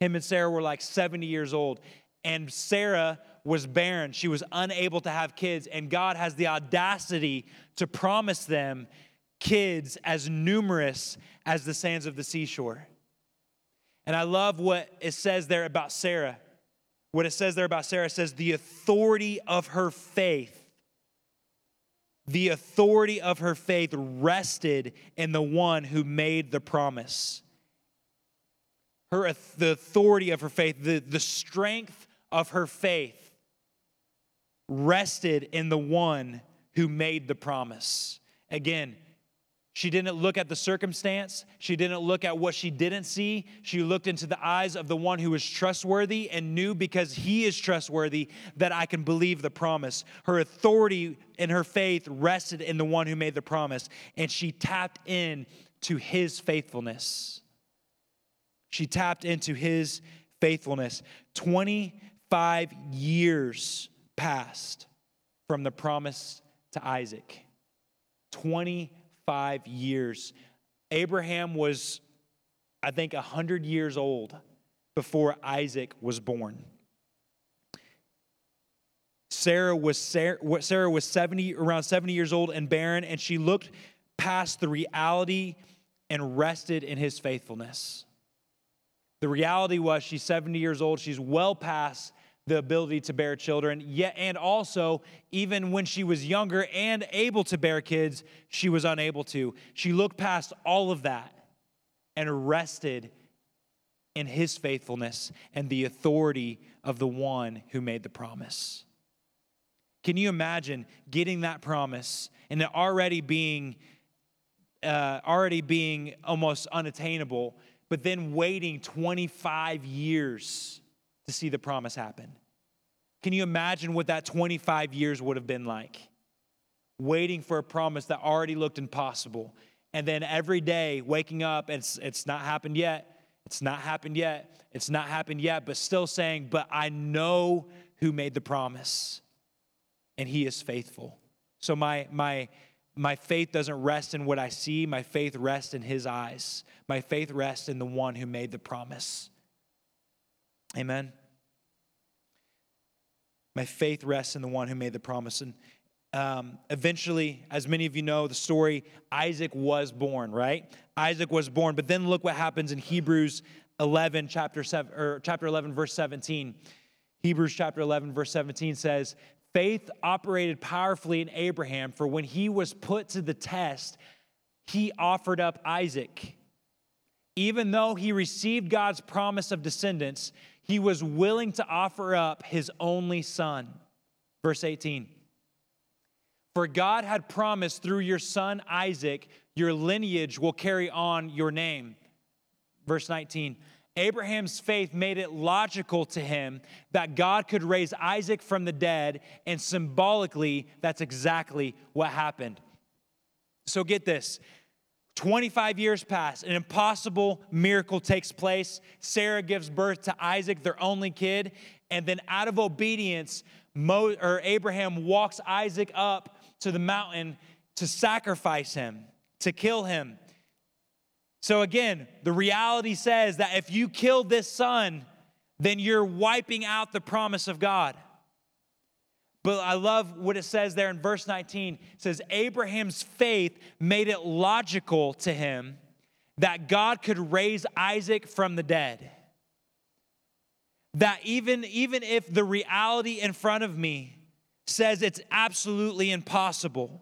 Him 0.00 0.14
and 0.14 0.24
Sarah 0.24 0.50
were 0.50 0.62
like 0.62 0.80
70 0.80 1.26
years 1.26 1.52
old, 1.52 1.80
and 2.24 2.52
Sarah 2.52 3.18
was 3.44 3.66
barren. 3.66 4.12
She 4.12 4.28
was 4.28 4.42
unable 4.52 5.00
to 5.00 5.10
have 5.10 5.34
kids, 5.34 5.66
and 5.66 5.90
God 5.90 6.16
has 6.16 6.34
the 6.34 6.48
audacity 6.48 7.46
to 7.76 7.86
promise 7.86 8.44
them 8.44 8.86
kids 9.40 9.96
as 10.04 10.28
numerous 10.28 11.16
as 11.46 11.64
the 11.64 11.74
sands 11.74 12.06
of 12.06 12.16
the 12.16 12.24
seashore. 12.24 12.86
And 14.06 14.16
I 14.16 14.22
love 14.22 14.58
what 14.58 14.88
it 15.00 15.12
says 15.12 15.48
there 15.48 15.64
about 15.64 15.92
Sarah. 15.92 16.38
What 17.12 17.26
it 17.26 17.32
says 17.32 17.54
there 17.54 17.64
about 17.64 17.86
Sarah 17.86 18.10
says, 18.10 18.34
the 18.34 18.52
authority 18.52 19.40
of 19.46 19.68
her 19.68 19.90
faith 19.90 20.57
the 22.28 22.48
authority 22.48 23.20
of 23.20 23.40
her 23.40 23.54
faith 23.54 23.92
rested 23.92 24.92
in 25.16 25.32
the 25.32 25.42
one 25.42 25.84
who 25.84 26.04
made 26.04 26.52
the 26.52 26.60
promise 26.60 27.42
her 29.10 29.26
uh, 29.26 29.34
the 29.56 29.70
authority 29.70 30.30
of 30.30 30.40
her 30.40 30.48
faith, 30.48 30.76
the, 30.80 30.98
the 30.98 31.20
strength 31.20 32.06
of 32.30 32.50
her 32.50 32.66
faith 32.66 33.32
rested 34.68 35.48
in 35.52 35.68
the 35.68 35.78
one 35.78 36.42
who 36.74 36.88
made 36.88 37.26
the 37.26 37.34
promise. 37.34 38.20
Again, 38.50 38.96
she 39.78 39.90
didn't 39.90 40.16
look 40.16 40.36
at 40.36 40.48
the 40.48 40.56
circumstance. 40.56 41.44
She 41.60 41.76
didn't 41.76 42.00
look 42.00 42.24
at 42.24 42.36
what 42.36 42.52
she 42.52 42.68
didn't 42.68 43.04
see. 43.04 43.46
She 43.62 43.84
looked 43.84 44.08
into 44.08 44.26
the 44.26 44.44
eyes 44.44 44.74
of 44.74 44.88
the 44.88 44.96
one 44.96 45.20
who 45.20 45.30
was 45.30 45.48
trustworthy 45.48 46.28
and 46.30 46.52
knew 46.52 46.74
because 46.74 47.12
he 47.12 47.44
is 47.44 47.56
trustworthy 47.56 48.28
that 48.56 48.72
I 48.72 48.86
can 48.86 49.04
believe 49.04 49.40
the 49.40 49.52
promise. 49.52 50.04
Her 50.24 50.40
authority 50.40 51.16
and 51.38 51.52
her 51.52 51.62
faith 51.62 52.08
rested 52.10 52.60
in 52.60 52.76
the 52.76 52.84
one 52.84 53.06
who 53.06 53.14
made 53.14 53.36
the 53.36 53.40
promise, 53.40 53.88
and 54.16 54.28
she 54.28 54.50
tapped 54.50 54.98
in 55.08 55.46
to 55.82 55.94
his 55.94 56.40
faithfulness. 56.40 57.42
She 58.70 58.84
tapped 58.84 59.24
into 59.24 59.54
his 59.54 60.00
faithfulness. 60.40 61.04
25 61.36 62.72
years 62.90 63.90
passed 64.16 64.88
from 65.46 65.62
the 65.62 65.70
promise 65.70 66.42
to 66.72 66.84
Isaac. 66.84 67.44
25 68.32 68.88
years. 69.66 70.32
Abraham 70.90 71.54
was, 71.54 72.00
I 72.82 72.90
think, 72.90 73.12
100 73.12 73.64
years 73.64 73.96
old 73.96 74.34
before 74.94 75.36
Isaac 75.42 75.94
was 76.00 76.18
born. 76.18 76.64
Sarah 79.30 79.76
was 79.76 79.98
Sarah, 79.98 80.38
Sarah 80.60 80.90
was 80.90 81.04
70 81.04 81.54
around 81.54 81.82
70 81.84 82.12
years 82.12 82.32
old 82.32 82.50
and 82.50 82.68
barren 82.68 83.04
and 83.04 83.20
she 83.20 83.38
looked 83.38 83.70
past 84.16 84.58
the 84.58 84.68
reality 84.68 85.54
and 86.10 86.36
rested 86.36 86.82
in 86.82 86.98
his 86.98 87.18
faithfulness. 87.18 88.04
The 89.20 89.28
reality 89.28 89.78
was 89.78 90.02
she's 90.02 90.22
70 90.22 90.58
years 90.58 90.82
old, 90.82 90.98
she's 90.98 91.20
well 91.20 91.54
past 91.54 92.12
the 92.48 92.58
ability 92.58 93.00
to 93.02 93.12
bear 93.12 93.36
children, 93.36 93.82
yet 93.84 94.14
and 94.16 94.36
also 94.36 95.02
even 95.30 95.70
when 95.70 95.84
she 95.84 96.04
was 96.04 96.26
younger 96.26 96.66
and 96.74 97.06
able 97.12 97.44
to 97.44 97.58
bear 97.58 97.80
kids, 97.80 98.24
she 98.48 98.68
was 98.68 98.84
unable 98.84 99.24
to. 99.24 99.54
She 99.74 99.92
looked 99.92 100.16
past 100.16 100.52
all 100.64 100.90
of 100.90 101.02
that 101.02 101.32
and 102.16 102.48
rested 102.48 103.10
in 104.14 104.26
his 104.26 104.56
faithfulness 104.56 105.30
and 105.54 105.68
the 105.68 105.84
authority 105.84 106.60
of 106.82 106.98
the 106.98 107.06
one 107.06 107.62
who 107.70 107.80
made 107.80 108.02
the 108.02 108.08
promise. 108.08 108.84
Can 110.02 110.16
you 110.16 110.28
imagine 110.28 110.86
getting 111.10 111.42
that 111.42 111.60
promise 111.60 112.30
and 112.50 112.62
it 112.62 112.68
already 112.74 113.20
being 113.20 113.76
uh, 114.82 115.20
already 115.26 115.60
being 115.60 116.14
almost 116.22 116.68
unattainable 116.68 117.56
but 117.88 118.02
then 118.02 118.32
waiting 118.32 118.80
25 118.80 119.84
years 119.84 120.77
to 121.28 121.34
see 121.34 121.50
the 121.50 121.58
promise 121.58 121.94
happen. 121.94 122.32
Can 123.22 123.32
you 123.32 123.42
imagine 123.42 123.92
what 123.92 124.06
that 124.06 124.24
25 124.24 124.94
years 124.94 125.20
would 125.20 125.36
have 125.36 125.46
been 125.46 125.66
like? 125.66 126.00
Waiting 126.98 127.42
for 127.42 127.58
a 127.58 127.62
promise 127.62 128.06
that 128.06 128.20
already 128.20 128.54
looked 128.54 128.78
impossible. 128.78 129.54
And 129.92 130.08
then 130.08 130.22
every 130.22 130.60
day 130.60 131.02
waking 131.02 131.42
up, 131.42 131.68
it's, 131.68 131.98
it's 131.98 132.26
not 132.26 132.40
happened 132.40 132.76
yet. 132.76 133.20
It's 133.44 133.60
not 133.60 133.80
happened 133.80 134.16
yet. 134.16 134.58
It's 134.72 134.88
not 134.88 135.08
happened 135.08 135.40
yet, 135.40 135.66
but 135.66 135.76
still 135.76 136.06
saying, 136.06 136.48
But 136.50 136.66
I 136.70 136.88
know 136.88 137.66
who 137.96 138.12
made 138.12 138.34
the 138.34 138.40
promise, 138.40 139.20
and 140.16 140.28
he 140.28 140.46
is 140.46 140.62
faithful. 140.62 141.18
So 141.58 141.74
my, 141.74 142.06
my, 142.10 142.48
my 142.96 143.16
faith 143.16 143.52
doesn't 143.52 143.82
rest 143.82 144.14
in 144.14 144.24
what 144.24 144.38
I 144.38 144.48
see, 144.48 144.86
my 144.86 145.02
faith 145.02 145.36
rests 145.36 145.74
in 145.74 145.82
his 145.82 146.06
eyes. 146.06 146.64
My 146.88 147.00
faith 147.00 147.30
rests 147.30 147.68
in 147.68 147.78
the 147.78 147.86
one 147.86 148.14
who 148.14 148.26
made 148.26 148.50
the 148.50 148.58
promise. 148.58 149.30
Amen. 150.76 151.12
My 153.54 153.64
faith 153.64 154.04
rests 154.04 154.36
in 154.36 154.42
the 154.42 154.48
one 154.48 154.68
who 154.68 154.74
made 154.74 154.92
the 154.92 155.00
promise. 155.00 155.40
And 155.40 155.54
um, 156.12 156.58
eventually, 156.70 157.44
as 157.50 157.66
many 157.66 157.86
of 157.86 157.96
you 157.96 158.02
know, 158.02 158.26
the 158.26 158.34
story 158.34 158.84
Isaac 159.10 159.54
was 159.54 159.92
born, 159.92 160.30
right? 160.30 160.64
Isaac 160.96 161.30
was 161.30 161.48
born. 161.48 161.74
But 161.74 161.88
then 161.88 162.08
look 162.08 162.24
what 162.24 162.34
happens 162.34 162.72
in 162.72 162.78
Hebrews 162.78 163.42
11, 163.80 164.28
chapter, 164.28 164.64
7, 164.64 164.92
or 164.92 165.20
chapter 165.20 165.46
11, 165.46 165.74
verse 165.74 165.92
17. 165.92 166.54
Hebrews 167.22 167.52
chapter 167.52 167.80
11, 167.80 168.12
verse 168.12 168.30
17 168.30 168.74
says, 168.74 169.16
Faith 169.54 169.90
operated 170.02 170.60
powerfully 170.60 171.20
in 171.20 171.30
Abraham, 171.30 171.92
for 171.92 172.06
when 172.06 172.24
he 172.24 172.48
was 172.48 172.74
put 172.74 173.08
to 173.10 173.22
the 173.22 173.34
test, 173.34 173.96
he 174.66 174.92
offered 174.98 175.40
up 175.40 175.58
Isaac. 175.64 176.34
Even 177.34 177.70
though 177.70 177.94
he 177.94 178.12
received 178.12 178.68
God's 178.68 179.00
promise 179.00 179.52
of 179.52 179.62
descendants, 179.62 180.32
he 180.68 180.78
was 180.78 181.02
willing 181.02 181.52
to 181.52 181.66
offer 181.66 182.14
up 182.14 182.44
his 182.44 182.70
only 182.78 183.22
son. 183.22 183.68
Verse 184.44 184.62
18 184.62 185.08
For 186.54 186.66
God 186.66 187.04
had 187.04 187.28
promised 187.28 187.82
through 187.82 188.00
your 188.00 188.18
son 188.18 188.62
Isaac, 188.68 189.26
your 189.56 189.72
lineage 189.72 190.38
will 190.38 190.52
carry 190.52 190.90
on 190.90 191.30
your 191.30 191.50
name. 191.50 191.96
Verse 192.86 193.08
19 193.08 193.56
Abraham's 193.96 194.60
faith 194.60 194.94
made 194.94 195.18
it 195.18 195.32
logical 195.32 196.04
to 196.06 196.20
him 196.20 196.60
that 196.92 197.16
God 197.16 197.48
could 197.48 197.64
raise 197.64 197.92
Isaac 197.94 198.40
from 198.40 198.64
the 198.64 198.72
dead, 198.72 199.20
and 199.44 199.60
symbolically, 199.60 200.68
that's 200.80 201.00
exactly 201.00 201.74
what 201.94 202.10
happened. 202.10 202.60
So 203.66 203.82
get 203.82 204.04
this 204.04 204.38
25 205.18 205.80
years 205.80 206.04
pass, 206.04 206.44
an 206.44 206.52
impossible 206.52 207.40
miracle 207.50 207.98
takes 207.98 208.30
place. 208.30 208.80
Sarah 209.00 209.42
gives 209.42 209.68
birth 209.68 210.02
to 210.02 210.14
Isaac, 210.20 210.62
their 210.62 210.80
only 210.80 211.10
kid, 211.10 211.50
and 211.90 212.06
then 212.06 212.20
out 212.28 212.46
of 212.46 212.60
obedience, 212.60 213.42
Mo, 213.74 214.14
or 214.22 214.40
Abraham 214.44 215.04
walks 215.04 215.40
Isaac 215.44 215.90
up 215.92 216.38
to 216.60 216.70
the 216.70 216.78
mountain 216.78 217.36
to 217.74 217.88
sacrifice 217.88 218.74
him, 218.74 219.06
to 219.40 219.50
kill 219.50 219.82
him. 219.82 220.20
So 221.42 221.62
again, 221.62 222.06
the 222.22 222.30
reality 222.30 222.94
says 222.94 223.38
that 223.38 223.56
if 223.56 223.72
you 223.72 223.88
kill 223.88 224.22
this 224.22 224.48
son, 224.48 225.04
then 225.58 225.80
you're 225.80 226.04
wiping 226.04 226.64
out 226.64 226.92
the 226.92 227.00
promise 227.00 227.48
of 227.48 227.58
God. 227.58 227.96
But 229.48 229.60
I 229.60 229.72
love 229.72 230.18
what 230.18 230.36
it 230.36 230.44
says 230.44 230.74
there 230.74 230.90
in 230.90 231.00
verse 231.00 231.26
19. 231.26 231.78
It 231.94 232.02
says, 232.02 232.20
Abraham's 232.28 233.02
faith 233.02 233.58
made 233.80 234.08
it 234.08 234.20
logical 234.20 235.14
to 235.14 235.32
him 235.32 235.78
that 236.36 236.68
God 236.68 237.00
could 237.00 237.32
raise 237.32 237.64
Isaac 237.74 238.28
from 238.28 238.56
the 238.56 238.62
dead. 238.62 239.10
That 240.92 241.20
even, 241.24 241.64
even 241.64 242.02
if 242.02 242.30
the 242.30 242.44
reality 242.44 243.20
in 243.20 243.32
front 243.32 243.64
of 243.64 243.78
me 243.78 244.18
says 244.66 245.00
it's 245.00 245.22
absolutely 245.30 246.10
impossible, 246.10 247.00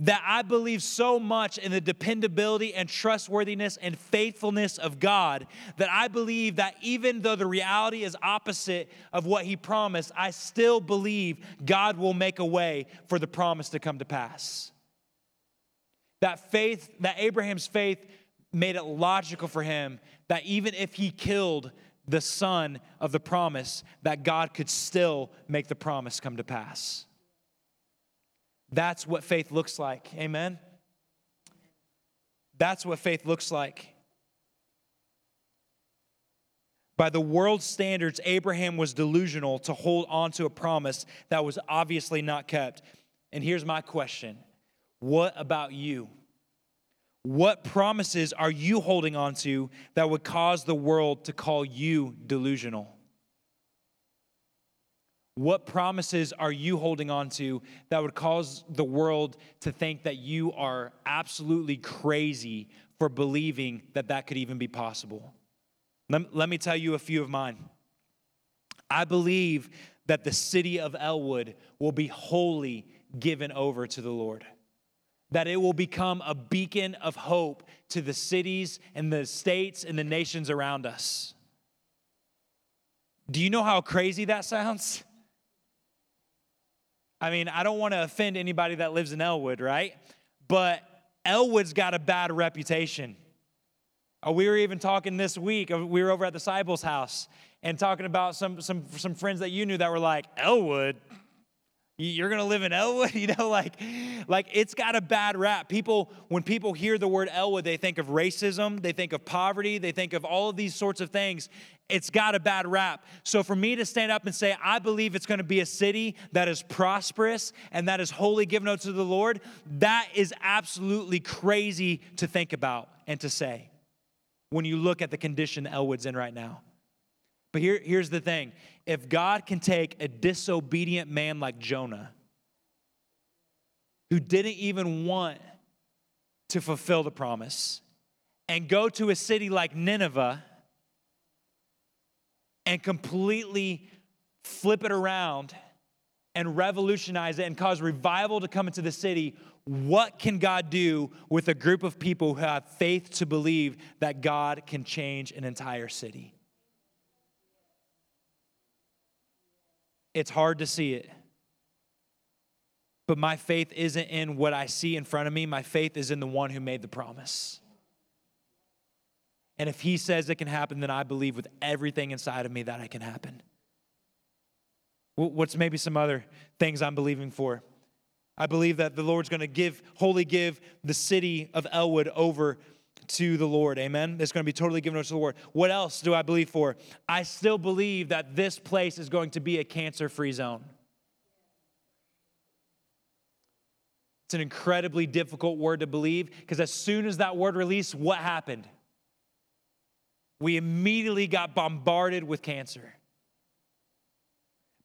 that 0.00 0.22
I 0.24 0.42
believe 0.42 0.82
so 0.82 1.18
much 1.18 1.58
in 1.58 1.72
the 1.72 1.80
dependability 1.80 2.72
and 2.72 2.88
trustworthiness 2.88 3.78
and 3.78 3.98
faithfulness 3.98 4.78
of 4.78 5.00
God 5.00 5.46
that 5.76 5.90
I 5.90 6.06
believe 6.06 6.56
that 6.56 6.76
even 6.82 7.22
though 7.22 7.34
the 7.34 7.46
reality 7.46 8.04
is 8.04 8.16
opposite 8.22 8.88
of 9.12 9.26
what 9.26 9.44
He 9.44 9.56
promised, 9.56 10.12
I 10.16 10.30
still 10.30 10.80
believe 10.80 11.38
God 11.64 11.98
will 11.98 12.14
make 12.14 12.38
a 12.38 12.44
way 12.44 12.86
for 13.08 13.18
the 13.18 13.26
promise 13.26 13.70
to 13.70 13.80
come 13.80 13.98
to 13.98 14.04
pass. 14.04 14.70
That 16.20 16.50
faith, 16.50 16.88
that 17.00 17.16
Abraham's 17.18 17.66
faith 17.66 18.04
made 18.52 18.76
it 18.76 18.84
logical 18.84 19.48
for 19.48 19.62
him 19.62 20.00
that 20.28 20.44
even 20.44 20.74
if 20.74 20.94
he 20.94 21.10
killed 21.10 21.70
the 22.06 22.20
son 22.20 22.80
of 23.00 23.12
the 23.12 23.20
promise, 23.20 23.84
that 24.02 24.22
God 24.22 24.54
could 24.54 24.70
still 24.70 25.30
make 25.46 25.68
the 25.68 25.74
promise 25.74 26.20
come 26.20 26.36
to 26.36 26.44
pass. 26.44 27.04
That's 28.70 29.06
what 29.06 29.24
faith 29.24 29.50
looks 29.50 29.78
like. 29.78 30.12
Amen? 30.14 30.58
That's 32.58 32.84
what 32.84 32.98
faith 32.98 33.24
looks 33.24 33.50
like. 33.50 33.94
By 36.96 37.10
the 37.10 37.20
world's 37.20 37.64
standards, 37.64 38.20
Abraham 38.24 38.76
was 38.76 38.92
delusional 38.92 39.60
to 39.60 39.72
hold 39.72 40.06
on 40.08 40.32
to 40.32 40.46
a 40.46 40.50
promise 40.50 41.06
that 41.28 41.44
was 41.44 41.56
obviously 41.68 42.22
not 42.22 42.48
kept. 42.48 42.82
And 43.32 43.44
here's 43.44 43.64
my 43.64 43.80
question 43.80 44.36
What 44.98 45.32
about 45.36 45.72
you? 45.72 46.08
What 47.22 47.62
promises 47.62 48.32
are 48.32 48.50
you 48.50 48.80
holding 48.80 49.14
on 49.14 49.34
to 49.36 49.70
that 49.94 50.10
would 50.10 50.24
cause 50.24 50.64
the 50.64 50.74
world 50.74 51.26
to 51.26 51.32
call 51.32 51.64
you 51.64 52.16
delusional? 52.26 52.97
What 55.38 55.66
promises 55.66 56.32
are 56.32 56.50
you 56.50 56.78
holding 56.78 57.12
on 57.12 57.28
to 57.30 57.62
that 57.90 58.02
would 58.02 58.16
cause 58.16 58.64
the 58.68 58.82
world 58.82 59.36
to 59.60 59.70
think 59.70 60.02
that 60.02 60.16
you 60.16 60.52
are 60.54 60.92
absolutely 61.06 61.76
crazy 61.76 62.70
for 62.98 63.08
believing 63.08 63.82
that 63.92 64.08
that 64.08 64.26
could 64.26 64.36
even 64.36 64.58
be 64.58 64.66
possible? 64.66 65.32
Let, 66.10 66.34
let 66.34 66.48
me 66.48 66.58
tell 66.58 66.74
you 66.74 66.94
a 66.94 66.98
few 66.98 67.22
of 67.22 67.30
mine. 67.30 67.56
I 68.90 69.04
believe 69.04 69.70
that 70.06 70.24
the 70.24 70.32
city 70.32 70.80
of 70.80 70.96
Elwood 70.98 71.54
will 71.78 71.92
be 71.92 72.08
wholly 72.08 72.88
given 73.16 73.52
over 73.52 73.86
to 73.86 74.00
the 74.00 74.10
Lord, 74.10 74.44
that 75.30 75.46
it 75.46 75.58
will 75.58 75.72
become 75.72 76.20
a 76.26 76.34
beacon 76.34 76.96
of 76.96 77.14
hope 77.14 77.62
to 77.90 78.02
the 78.02 78.12
cities 78.12 78.80
and 78.92 79.12
the 79.12 79.24
states 79.24 79.84
and 79.84 79.96
the 79.96 80.02
nations 80.02 80.50
around 80.50 80.84
us. 80.84 81.34
Do 83.30 83.40
you 83.40 83.50
know 83.50 83.62
how 83.62 83.80
crazy 83.80 84.24
that 84.24 84.44
sounds? 84.44 85.04
I 87.20 87.30
mean, 87.30 87.48
I 87.48 87.62
don't 87.62 87.78
want 87.78 87.94
to 87.94 88.02
offend 88.02 88.36
anybody 88.36 88.76
that 88.76 88.92
lives 88.92 89.12
in 89.12 89.20
Elwood, 89.20 89.60
right? 89.60 89.94
But 90.46 90.82
Elwood's 91.24 91.72
got 91.72 91.94
a 91.94 91.98
bad 91.98 92.32
reputation. 92.32 93.16
Uh, 94.26 94.32
we 94.32 94.48
were 94.48 94.56
even 94.56 94.78
talking 94.78 95.16
this 95.16 95.36
week, 95.36 95.70
uh, 95.70 95.84
we 95.84 96.02
were 96.02 96.10
over 96.10 96.24
at 96.24 96.32
the 96.32 96.38
Seibels 96.38 96.82
house 96.82 97.28
and 97.62 97.78
talking 97.78 98.06
about 98.06 98.36
some, 98.36 98.60
some, 98.60 98.84
some 98.96 99.14
friends 99.14 99.40
that 99.40 99.50
you 99.50 99.66
knew 99.66 99.76
that 99.76 99.90
were 99.90 99.98
like, 99.98 100.26
Elwood? 100.36 100.96
You're 102.00 102.30
gonna 102.30 102.44
live 102.44 102.62
in 102.62 102.72
Elwood? 102.72 103.14
You 103.18 103.34
know, 103.36 103.48
like, 103.48 103.74
like 104.28 104.46
it's 104.52 104.74
got 104.74 104.94
a 104.94 105.00
bad 105.00 105.36
rap. 105.36 105.68
People, 105.68 106.12
when 106.28 106.44
people 106.44 106.72
hear 106.72 106.96
the 106.96 107.08
word 107.08 107.28
Elwood, 107.32 107.64
they 107.64 107.76
think 107.76 107.98
of 107.98 108.06
racism, 108.06 108.80
they 108.80 108.92
think 108.92 109.12
of 109.12 109.24
poverty, 109.24 109.78
they 109.78 109.90
think 109.90 110.12
of 110.12 110.24
all 110.24 110.50
of 110.50 110.56
these 110.56 110.74
sorts 110.74 111.00
of 111.00 111.10
things. 111.10 111.48
It's 111.88 112.10
got 112.10 112.36
a 112.36 112.40
bad 112.40 112.68
rap. 112.68 113.04
So 113.24 113.42
for 113.42 113.56
me 113.56 113.74
to 113.74 113.84
stand 113.84 114.12
up 114.12 114.26
and 114.26 114.34
say, 114.34 114.54
I 114.62 114.78
believe 114.78 115.16
it's 115.16 115.26
gonna 115.26 115.42
be 115.42 115.58
a 115.58 115.66
city 115.66 116.14
that 116.30 116.46
is 116.46 116.62
prosperous 116.62 117.52
and 117.72 117.88
that 117.88 118.00
is 118.00 118.12
wholly 118.12 118.46
given 118.46 118.68
out 118.68 118.82
to 118.82 118.92
the 118.92 119.04
Lord, 119.04 119.40
that 119.78 120.08
is 120.14 120.32
absolutely 120.40 121.18
crazy 121.18 122.00
to 122.16 122.28
think 122.28 122.52
about 122.52 122.88
and 123.08 123.18
to 123.20 123.28
say 123.28 123.70
when 124.50 124.64
you 124.64 124.76
look 124.76 125.02
at 125.02 125.10
the 125.10 125.18
condition 125.18 125.66
Elwood's 125.66 126.06
in 126.06 126.16
right 126.16 126.32
now. 126.32 126.60
But 127.52 127.62
here, 127.62 127.80
here's 127.82 128.10
the 128.10 128.20
thing 128.20 128.52
if 128.86 129.08
God 129.08 129.46
can 129.46 129.60
take 129.60 129.96
a 130.00 130.08
disobedient 130.08 131.10
man 131.10 131.40
like 131.40 131.58
Jonah, 131.58 132.10
who 134.10 134.20
didn't 134.20 134.52
even 134.52 135.06
want 135.06 135.38
to 136.50 136.60
fulfill 136.60 137.02
the 137.02 137.10
promise, 137.10 137.82
and 138.48 138.68
go 138.68 138.88
to 138.88 139.10
a 139.10 139.14
city 139.14 139.50
like 139.50 139.76
Nineveh 139.76 140.42
and 142.64 142.82
completely 142.82 143.88
flip 144.44 144.84
it 144.84 144.92
around 144.92 145.54
and 146.34 146.56
revolutionize 146.56 147.38
it 147.38 147.44
and 147.44 147.56
cause 147.56 147.80
revival 147.80 148.40
to 148.40 148.48
come 148.48 148.66
into 148.66 148.82
the 148.82 148.92
city, 148.92 149.36
what 149.64 150.18
can 150.18 150.38
God 150.38 150.70
do 150.70 151.10
with 151.28 151.48
a 151.48 151.54
group 151.54 151.82
of 151.82 151.98
people 151.98 152.34
who 152.34 152.40
have 152.40 152.68
faith 152.78 153.10
to 153.10 153.26
believe 153.26 153.76
that 154.00 154.20
God 154.22 154.62
can 154.66 154.84
change 154.84 155.32
an 155.32 155.44
entire 155.44 155.88
city? 155.88 156.37
It's 160.18 160.30
hard 160.30 160.58
to 160.58 160.66
see 160.66 160.94
it. 160.94 161.08
But 163.06 163.18
my 163.18 163.36
faith 163.36 163.72
isn't 163.72 164.08
in 164.08 164.36
what 164.36 164.52
I 164.52 164.66
see 164.66 164.96
in 164.96 165.04
front 165.04 165.26
of 165.26 165.32
me. 165.32 165.46
My 165.46 165.62
faith 165.62 165.96
is 165.96 166.10
in 166.10 166.20
the 166.20 166.26
one 166.26 166.50
who 166.50 166.60
made 166.60 166.82
the 166.82 166.88
promise. 166.88 167.60
And 169.58 169.68
if 169.68 169.80
he 169.80 169.96
says 169.96 170.28
it 170.28 170.34
can 170.36 170.48
happen, 170.48 170.80
then 170.80 170.90
I 170.90 171.04
believe 171.04 171.34
with 171.34 171.48
everything 171.62 172.10
inside 172.10 172.46
of 172.46 172.52
me 172.52 172.62
that 172.64 172.80
it 172.80 172.90
can 172.90 173.00
happen. 173.00 173.42
What's 175.16 175.56
maybe 175.56 175.78
some 175.78 175.96
other 175.96 176.24
things 176.60 176.82
I'm 176.82 176.94
believing 176.94 177.30
for? 177.30 177.62
I 178.36 178.46
believe 178.46 178.76
that 178.76 178.94
the 178.94 179.02
Lord's 179.02 179.28
going 179.28 179.40
to 179.40 179.48
give, 179.48 179.82
wholly 179.96 180.24
give 180.24 180.60
the 180.84 180.94
city 180.94 181.50
of 181.54 181.66
Elwood 181.72 182.08
over 182.08 182.58
to 183.08 183.36
the 183.36 183.46
Lord. 183.46 183.78
Amen. 183.78 184.16
It's 184.20 184.32
going 184.32 184.42
to 184.42 184.48
be 184.48 184.52
totally 184.52 184.80
given 184.80 184.96
over 184.96 185.04
to 185.04 185.10
the 185.10 185.18
Lord. 185.18 185.36
What 185.52 185.70
else 185.70 186.00
do 186.00 186.14
I 186.14 186.22
believe 186.22 186.50
for? 186.50 186.76
I 187.08 187.22
still 187.22 187.58
believe 187.58 188.08
that 188.08 188.36
this 188.36 188.58
place 188.58 188.98
is 188.98 189.08
going 189.08 189.30
to 189.30 189.40
be 189.40 189.58
a 189.58 189.64
cancer 189.64 190.08
free 190.08 190.32
zone. 190.32 190.64
It's 194.26 194.34
an 194.34 194.40
incredibly 194.42 195.06
difficult 195.06 195.56
word 195.56 195.80
to 195.80 195.86
believe 195.86 196.30
because 196.40 196.60
as 196.60 196.70
soon 196.70 197.06
as 197.06 197.16
that 197.16 197.36
word 197.36 197.56
released, 197.56 197.94
what 197.94 198.18
happened? 198.18 198.68
We 200.40 200.58
immediately 200.58 201.26
got 201.26 201.54
bombarded 201.54 202.24
with 202.24 202.42
cancer. 202.42 202.94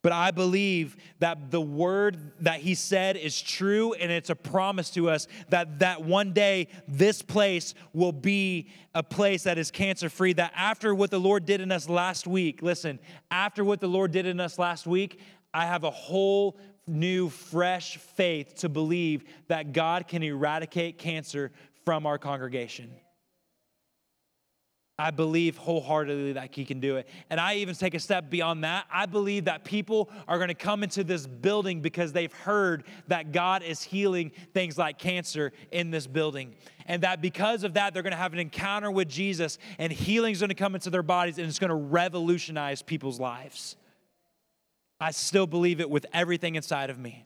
But 0.04 0.12
I 0.12 0.32
believe 0.32 0.98
that 1.20 1.50
the 1.50 1.62
word 1.62 2.34
that 2.42 2.60
he 2.60 2.76
said 2.76 3.16
is 3.16 3.42
true 3.42 3.94
and 3.94 4.12
it's 4.12 4.30
a 4.30 4.36
promise 4.36 4.89
to 4.92 5.10
us 5.10 5.28
that 5.48 5.80
that 5.80 6.04
one 6.04 6.34
day 6.34 6.68
this 6.89 7.22
place 7.22 7.74
will 7.94 8.12
be 8.12 8.68
a 8.94 9.02
place 9.02 9.44
that 9.44 9.58
is 9.58 9.72
cancer 9.72 10.10
free 10.10 10.34
that 10.34 10.52
after 10.56 10.94
what 10.94 11.10
the 11.10 11.20
Lord 11.20 11.46
did 11.46 11.62
in 11.62 11.72
us 11.72 11.88
last 11.88 12.28
week, 12.28 12.62
listen, 12.62 13.00
after 13.32 13.63
what 13.63 13.80
the 13.80 13.88
Lord 13.88 14.12
did 14.12 14.26
in 14.26 14.42
us 14.42 14.60
last 14.60 14.86
week, 14.86 15.22
I 15.54 15.66
have 15.68 15.86
a 15.86 15.92
whole 15.92 16.60
new 16.86 17.30
fresh 17.30 17.96
faith 17.96 18.56
to 18.56 18.68
believe 18.68 19.24
that 19.48 19.72
God 19.72 20.10
can 20.10 20.22
eradicate 20.22 20.98
cancer 20.98 21.54
from 21.86 22.06
our 22.06 22.18
congregation. 22.18 22.92
I 24.99 25.10
believe 25.10 25.58
wholeheartedly 25.58 26.34
that 26.34 26.53
he 26.53 26.65
can 26.65 26.79
do 26.79 26.97
it. 26.97 27.08
And 27.32 27.39
I 27.39 27.56
even 27.56 27.73
take 27.73 27.95
a 27.95 27.99
step 27.99 28.29
beyond 28.29 28.63
that. 28.63 28.86
I 28.91 29.08
believe 29.08 29.45
that 29.45 29.63
people 29.63 30.10
are 30.27 30.38
going 30.38 30.49
to 30.49 30.53
come 30.53 30.84
into 30.84 31.03
this 31.03 31.25
building 31.25 31.82
because 31.82 32.13
they've 32.13 32.32
heard 32.32 32.84
that 33.08 33.32
God 33.32 33.63
is 33.63 33.82
healing 33.82 34.32
things 34.53 34.77
like 34.77 34.99
cancer 34.99 35.51
in 35.71 35.89
this 35.89 36.06
building. 36.06 36.53
And 36.86 37.01
that 37.01 37.23
because 37.23 37.63
of 37.63 37.73
that, 37.73 37.93
they're 37.93 38.03
going 38.03 38.12
to 38.12 38.17
have 38.17 38.34
an 38.34 38.39
encounter 38.39 38.91
with 38.91 39.10
Jesus 39.10 39.58
and 39.79 39.91
healing 39.91 40.32
is 40.32 40.39
going 40.39 40.49
to 40.49 40.56
come 40.56 40.75
into 40.75 40.91
their 40.91 41.03
bodies 41.03 41.39
and 41.39 41.47
it's 41.47 41.60
going 41.60 41.69
to 41.69 41.75
revolutionize 41.75 42.84
people's 42.84 43.19
lives. 43.19 43.75
I 44.99 45.10
still 45.10 45.47
believe 45.47 45.79
it 45.79 45.89
with 45.89 46.06
everything 46.13 46.53
inside 46.53 46.91
of 46.91 46.99
me 46.99 47.25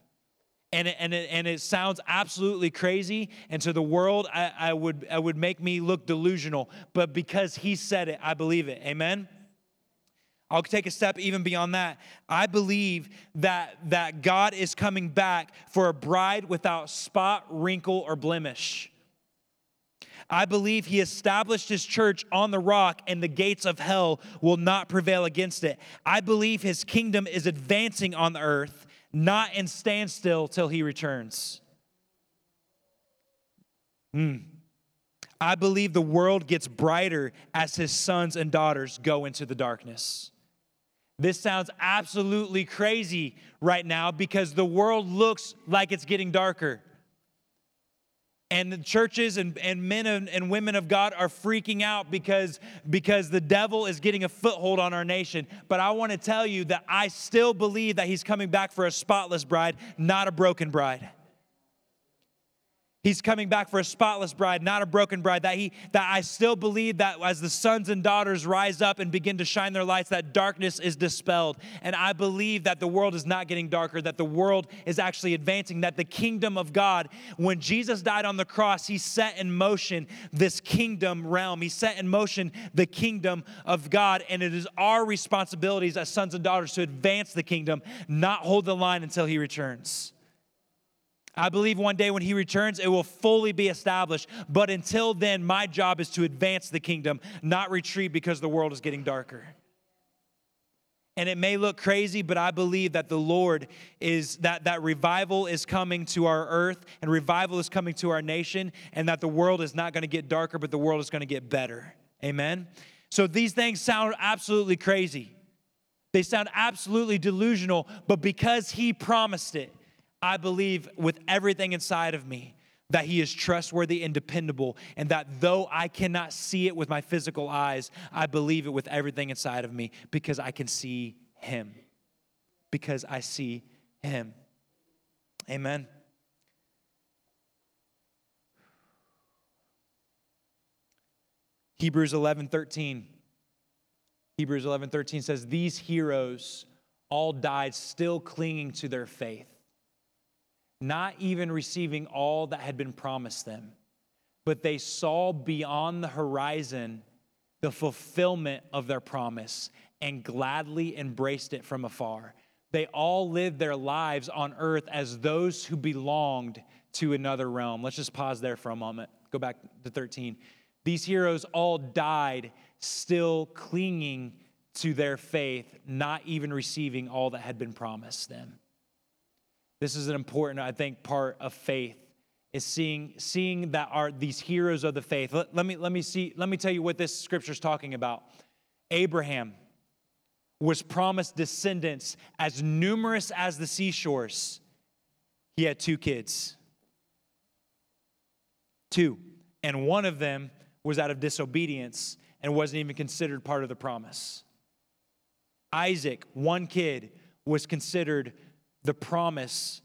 and 0.74 0.88
it, 0.88 0.96
and 1.00 1.14
it, 1.14 1.30
and 1.32 1.48
it 1.48 1.62
sounds 1.62 2.00
absolutely 2.08 2.70
crazy 2.70 3.30
and 3.50 3.62
to 3.62 3.72
the 3.72 3.82
world 3.82 4.28
I, 4.34 4.52
I 4.60 4.74
would 4.74 5.08
I 5.10 5.20
would 5.20 5.38
make 5.38 5.62
me 5.62 5.80
look 5.80 6.06
delusional 6.06 6.70
but 6.94 7.14
because 7.14 7.56
he 7.56 7.76
said 7.76 8.10
it 8.10 8.20
I 8.22 8.34
believe 8.34 8.68
it 8.68 8.82
amen 8.84 9.30
I'll 10.50 10.64
take 10.64 10.86
a 10.86 10.92
step 10.92 11.20
even 11.20 11.44
beyond 11.44 11.76
that. 11.76 12.00
I 12.30 12.48
believe 12.48 13.10
that, 13.36 13.78
that 13.90 14.22
God 14.22 14.54
is 14.54 14.76
coming 14.76 15.10
back 15.10 15.52
for 15.72 15.90
a 15.90 15.94
bride 15.94 16.46
without 16.46 16.90
spot, 16.90 17.46
wrinkle, 17.50 18.06
or 18.08 18.16
blemish. 18.16 18.90
I 20.30 20.46
believe 20.46 20.86
he 20.86 21.00
established 21.00 21.70
his 21.70 21.86
church 21.86 22.26
on 22.32 22.52
the 22.52 22.60
rock 22.60 23.02
and 23.08 23.22
the 23.22 23.28
gates 23.28 23.66
of 23.66 23.80
hell 23.80 24.20
will 24.42 24.58
not 24.58 24.90
prevail 24.90 25.26
against 25.26 25.64
it. 25.64 25.80
I 26.06 26.22
believe 26.22 26.62
his 26.62 26.84
kingdom 26.84 27.28
is 27.28 27.46
advancing 27.46 28.14
on 28.14 28.34
the 28.34 28.42
earth, 28.42 28.87
not 29.14 29.54
in 29.54 29.68
standstill 29.68 30.48
till 30.48 30.68
he 30.68 30.84
returns. 30.84 31.62
Hmm. 34.14 34.38
I 35.40 35.56
believe 35.56 35.94
the 35.94 36.02
world 36.02 36.48
gets 36.48 36.68
brighter 36.68 37.32
as 37.54 37.76
his 37.76 37.92
sons 37.92 38.36
and 38.36 38.52
daughters 38.52 39.00
go 39.04 39.26
into 39.26 39.46
the 39.46 39.56
darkness. 39.56 40.32
This 41.20 41.40
sounds 41.40 41.70
absolutely 41.80 42.66
crazy 42.66 43.36
right 43.62 43.86
now 43.86 44.12
because 44.12 44.54
the 44.54 44.66
world 44.66 45.08
looks 45.08 45.56
like 45.68 45.92
it's 45.92 46.06
getting 46.06 46.32
darker. 46.32 46.82
And 48.50 48.72
the 48.72 48.78
churches 48.78 49.38
and, 49.38 49.58
and 49.58 49.84
men 49.84 50.06
and, 50.06 50.30
and 50.30 50.50
women 50.50 50.76
of 50.76 50.88
God 50.88 51.14
are 51.18 51.28
freaking 51.28 51.82
out 51.82 52.10
because, 52.10 52.62
because 52.90 53.30
the 53.30 53.42
devil 53.42 53.86
is 53.86 54.00
getting 54.00 54.24
a 54.24 54.30
foothold 54.30 54.80
on 54.80 54.94
our 54.94 55.04
nation. 55.04 55.48
But 55.68 55.82
I 55.82 55.92
want 55.92 56.14
to 56.14 56.18
tell 56.18 56.46
you 56.46 56.64
that 56.66 56.86
I 56.88 57.10
still 57.10 57.54
believe 57.54 57.98
that 57.98 58.08
he's 58.08 58.24
coming 58.24 58.50
back 58.50 58.72
for 58.72 58.86
a 58.86 58.92
spotless 58.92 59.44
bride, 59.44 59.76
not 59.98 60.30
a 60.30 60.32
broken 60.32 60.70
bride. 60.70 61.10
He's 63.08 63.22
coming 63.22 63.48
back 63.48 63.70
for 63.70 63.80
a 63.80 63.86
spotless 63.86 64.34
bride, 64.34 64.62
not 64.62 64.82
a 64.82 64.86
broken 64.86 65.22
bride. 65.22 65.44
That 65.44 65.56
he 65.56 65.72
that 65.94 66.12
I 66.12 66.20
still 66.20 66.58
believe 66.58 66.98
that 66.98 67.22
as 67.24 67.40
the 67.40 67.50
sons 67.50 67.88
and 67.88 68.04
daughters 68.04 68.46
rise 68.46 68.82
up 68.82 69.00
and 69.00 69.10
begin 69.10 69.38
to 69.38 69.46
shine 69.46 69.72
their 69.72 69.86
lights, 69.86 70.10
that 70.10 70.34
darkness 70.34 70.78
is 70.78 70.98
dispelled. 70.98 71.56
And 71.84 71.96
I 71.96 72.12
believe 72.12 72.66
that 72.66 72.82
the 72.82 72.88
world 72.90 73.16
is 73.16 73.26
not 73.26 73.48
getting 73.48 73.70
darker, 73.70 74.02
that 74.02 74.18
the 74.18 74.26
world 74.26 74.68
is 74.86 75.00
actually 75.00 75.36
advancing, 75.36 75.80
that 75.80 75.96
the 75.96 76.04
kingdom 76.04 76.58
of 76.58 76.74
God, 76.74 77.08
when 77.38 77.62
Jesus 77.62 78.02
died 78.02 78.26
on 78.26 78.36
the 78.36 78.44
cross, 78.44 78.88
he 78.88 78.98
set 78.98 79.38
in 79.38 79.56
motion 79.56 80.06
this 80.34 80.60
kingdom 80.60 81.26
realm. 81.26 81.62
He 81.62 81.70
set 81.70 81.98
in 81.98 82.10
motion 82.10 82.52
the 82.74 82.86
kingdom 82.86 83.46
of 83.64 83.90
God. 83.90 84.26
And 84.28 84.44
it 84.44 84.54
is 84.54 84.68
our 84.78 85.06
responsibilities 85.06 85.96
as 85.96 86.10
sons 86.10 86.36
and 86.36 86.44
daughters 86.44 86.74
to 86.74 86.82
advance 86.82 87.32
the 87.32 87.44
kingdom, 87.44 87.84
not 88.10 88.42
hold 88.42 88.66
the 88.66 88.76
line 88.76 89.02
until 89.02 89.26
he 89.26 89.38
returns. 89.38 90.12
I 91.38 91.50
believe 91.50 91.78
one 91.78 91.96
day 91.96 92.12
when 92.12 92.24
he 92.24 92.34
returns, 92.34 92.80
it 92.80 92.88
will 92.88 93.04
fully 93.04 93.52
be 93.52 93.68
established. 93.68 94.28
But 94.50 94.70
until 94.70 95.14
then, 95.14 95.44
my 95.44 95.68
job 95.68 96.02
is 96.02 96.10
to 96.10 96.24
advance 96.24 96.70
the 96.70 96.80
kingdom, 96.80 97.22
not 97.42 97.70
retreat 97.72 98.12
because 98.12 98.42
the 98.42 98.50
world 98.50 98.74
is 98.74 98.82
getting 98.82 99.04
darker. 99.04 99.46
And 101.16 101.28
it 101.28 101.38
may 101.38 101.58
look 101.58 101.78
crazy, 101.78 102.22
but 102.22 102.38
I 102.38 102.52
believe 102.52 102.94
that 102.94 103.10
the 103.10 103.18
Lord 103.18 103.68
is 104.00 104.38
that 104.38 104.66
that 104.66 104.84
revival 104.84 105.48
is 105.48 105.66
coming 105.66 106.06
to 106.08 106.28
our 106.28 106.48
earth 106.48 106.86
and 107.02 107.10
revival 107.10 107.58
is 107.58 107.70
coming 107.70 107.96
to 107.96 108.12
our 108.12 108.22
nation, 108.22 108.72
and 108.94 109.10
that 109.10 109.20
the 109.22 109.28
world 109.28 109.62
is 109.62 109.74
not 109.74 109.94
going 109.94 110.04
to 110.04 110.08
get 110.08 110.28
darker, 110.28 110.60
but 110.60 110.70
the 110.70 110.78
world 110.78 111.02
is 111.02 111.10
going 111.10 111.22
to 111.22 111.26
get 111.26 111.50
better. 111.50 111.96
Amen. 112.24 112.68
So 113.10 113.26
these 113.26 113.54
things 113.54 113.82
sound 113.82 114.14
absolutely 114.20 114.76
crazy. 114.76 115.32
They 116.14 116.22
sound 116.24 116.50
absolutely 116.54 117.18
delusional, 117.18 117.88
but 118.08 118.22
because 118.22 118.72
he 118.72 118.94
promised 118.94 119.56
it, 119.56 119.74
I 120.22 120.38
believe 120.38 120.90
with 120.98 121.20
everything 121.28 121.74
inside 121.74 122.16
of 122.16 122.28
me 122.28 122.56
that 122.90 123.06
he 123.06 123.20
is 123.20 123.34
trustworthy 123.34 124.04
and 124.04 124.14
dependable, 124.14 124.78
and 124.96 125.10
that 125.10 125.42
though 125.42 125.68
I 125.72 125.90
cannot 125.90 126.32
see 126.32 126.68
it 126.68 126.76
with 126.76 126.90
my 126.90 127.02
physical 127.02 127.50
eyes, 127.50 127.92
I 128.14 128.28
believe 128.28 128.66
it 128.66 128.70
with 128.70 128.88
everything 128.88 129.30
inside 129.30 129.66
of 129.66 129.74
me 129.74 129.92
because 130.10 130.40
I 130.40 130.52
can 130.52 130.68
see 130.68 131.18
him. 131.36 131.76
Because 132.72 133.04
I 133.08 133.20
see 133.20 133.64
him. 134.04 134.34
Amen. 135.50 135.88
Hebrews 141.80 142.14
11 142.14 142.48
13. 142.48 143.06
Hebrews 144.38 144.66
11 144.66 144.90
13 144.90 145.22
says, 145.22 145.48
These 145.48 145.78
heroes 145.78 146.66
all 147.10 147.34
died 147.34 147.76
still 147.76 148.20
clinging 148.20 148.72
to 148.72 148.88
their 148.88 149.06
faith 149.06 149.48
not 150.80 151.16
even 151.20 151.52
receiving 151.52 152.06
all 152.08 152.48
that 152.48 152.60
had 152.60 152.78
been 152.78 152.94
promised 152.94 153.46
them, 153.46 153.72
but 154.46 154.62
they 154.62 154.78
saw 154.78 155.34
beyond 155.34 156.04
the 156.04 156.08
horizon 156.08 157.04
the 157.62 157.72
fulfillment 157.72 158.64
of 158.72 158.88
their 158.88 159.00
promise 159.00 159.72
and 160.02 160.24
gladly 160.24 160.98
embraced 160.98 161.54
it 161.54 161.66
from 161.66 161.86
afar. 161.86 162.36
They 162.72 162.86
all 162.88 163.30
lived 163.30 163.60
their 163.60 163.76
lives 163.76 164.30
on 164.30 164.54
earth 164.58 164.88
as 164.92 165.20
those 165.20 165.66
who 165.66 165.76
belonged 165.76 166.62
to 166.94 167.14
another 167.14 167.50
realm. 167.50 167.82
Let's 167.82 167.96
just 167.96 168.14
pause 168.14 168.42
there 168.42 168.58
for 168.58 168.72
a 168.72 168.76
moment. 168.76 169.10
Go 169.32 169.40
back 169.40 169.58
to 169.84 169.90
13. 169.90 170.38
These 170.86 171.04
heroes 171.04 171.44
all 171.46 171.78
died 171.78 172.52
still 172.80 173.48
clinging 173.48 174.34
to 174.76 174.94
their 174.94 175.18
faith, 175.18 175.66
not 175.88 176.22
even 176.26 176.54
receiving 176.54 177.10
all 177.10 177.32
that 177.32 177.42
had 177.42 177.58
been 177.58 177.74
promised 177.74 178.30
them. 178.30 178.60
This 179.80 179.96
is 179.96 180.08
an 180.08 180.16
important, 180.16 180.60
I 180.60 180.72
think, 180.72 181.04
part 181.04 181.38
of 181.40 181.54
faith 181.54 181.98
is 182.54 182.66
seeing, 182.66 183.14
seeing 183.18 183.72
that 183.72 183.90
are 183.92 184.12
these 184.12 184.40
heroes 184.40 184.84
of 184.84 184.94
the 184.94 185.02
faith. 185.02 185.34
Let, 185.34 185.54
let, 185.54 185.66
me, 185.66 185.76
let, 185.76 185.92
me 185.92 186.02
see, 186.02 186.34
let 186.36 186.50
me 186.50 186.58
tell 186.58 186.72
you 186.72 186.82
what 186.82 186.98
this 186.98 187.18
scripture 187.18 187.52
is 187.52 187.60
talking 187.60 187.94
about. 187.94 188.24
Abraham 188.90 189.54
was 190.60 190.82
promised 190.82 191.36
descendants 191.36 192.18
as 192.40 192.64
numerous 192.64 193.32
as 193.36 193.58
the 193.58 193.68
seashores. 193.68 194.60
He 195.56 195.64
had 195.64 195.80
two 195.80 195.98
kids. 195.98 196.56
Two. 198.90 199.20
And 199.62 199.86
one 199.86 200.06
of 200.06 200.18
them 200.18 200.50
was 200.84 200.98
out 200.98 201.12
of 201.12 201.20
disobedience 201.20 202.18
and 202.42 202.56
wasn't 202.56 202.80
even 202.80 202.96
considered 202.96 203.44
part 203.44 203.64
of 203.64 203.70
the 203.70 203.76
promise. 203.76 204.44
Isaac, 205.74 206.26
one 206.34 206.66
kid, 206.66 207.12
was 207.46 207.66
considered 207.66 208.34
the 208.88 208.94
promise 208.96 209.82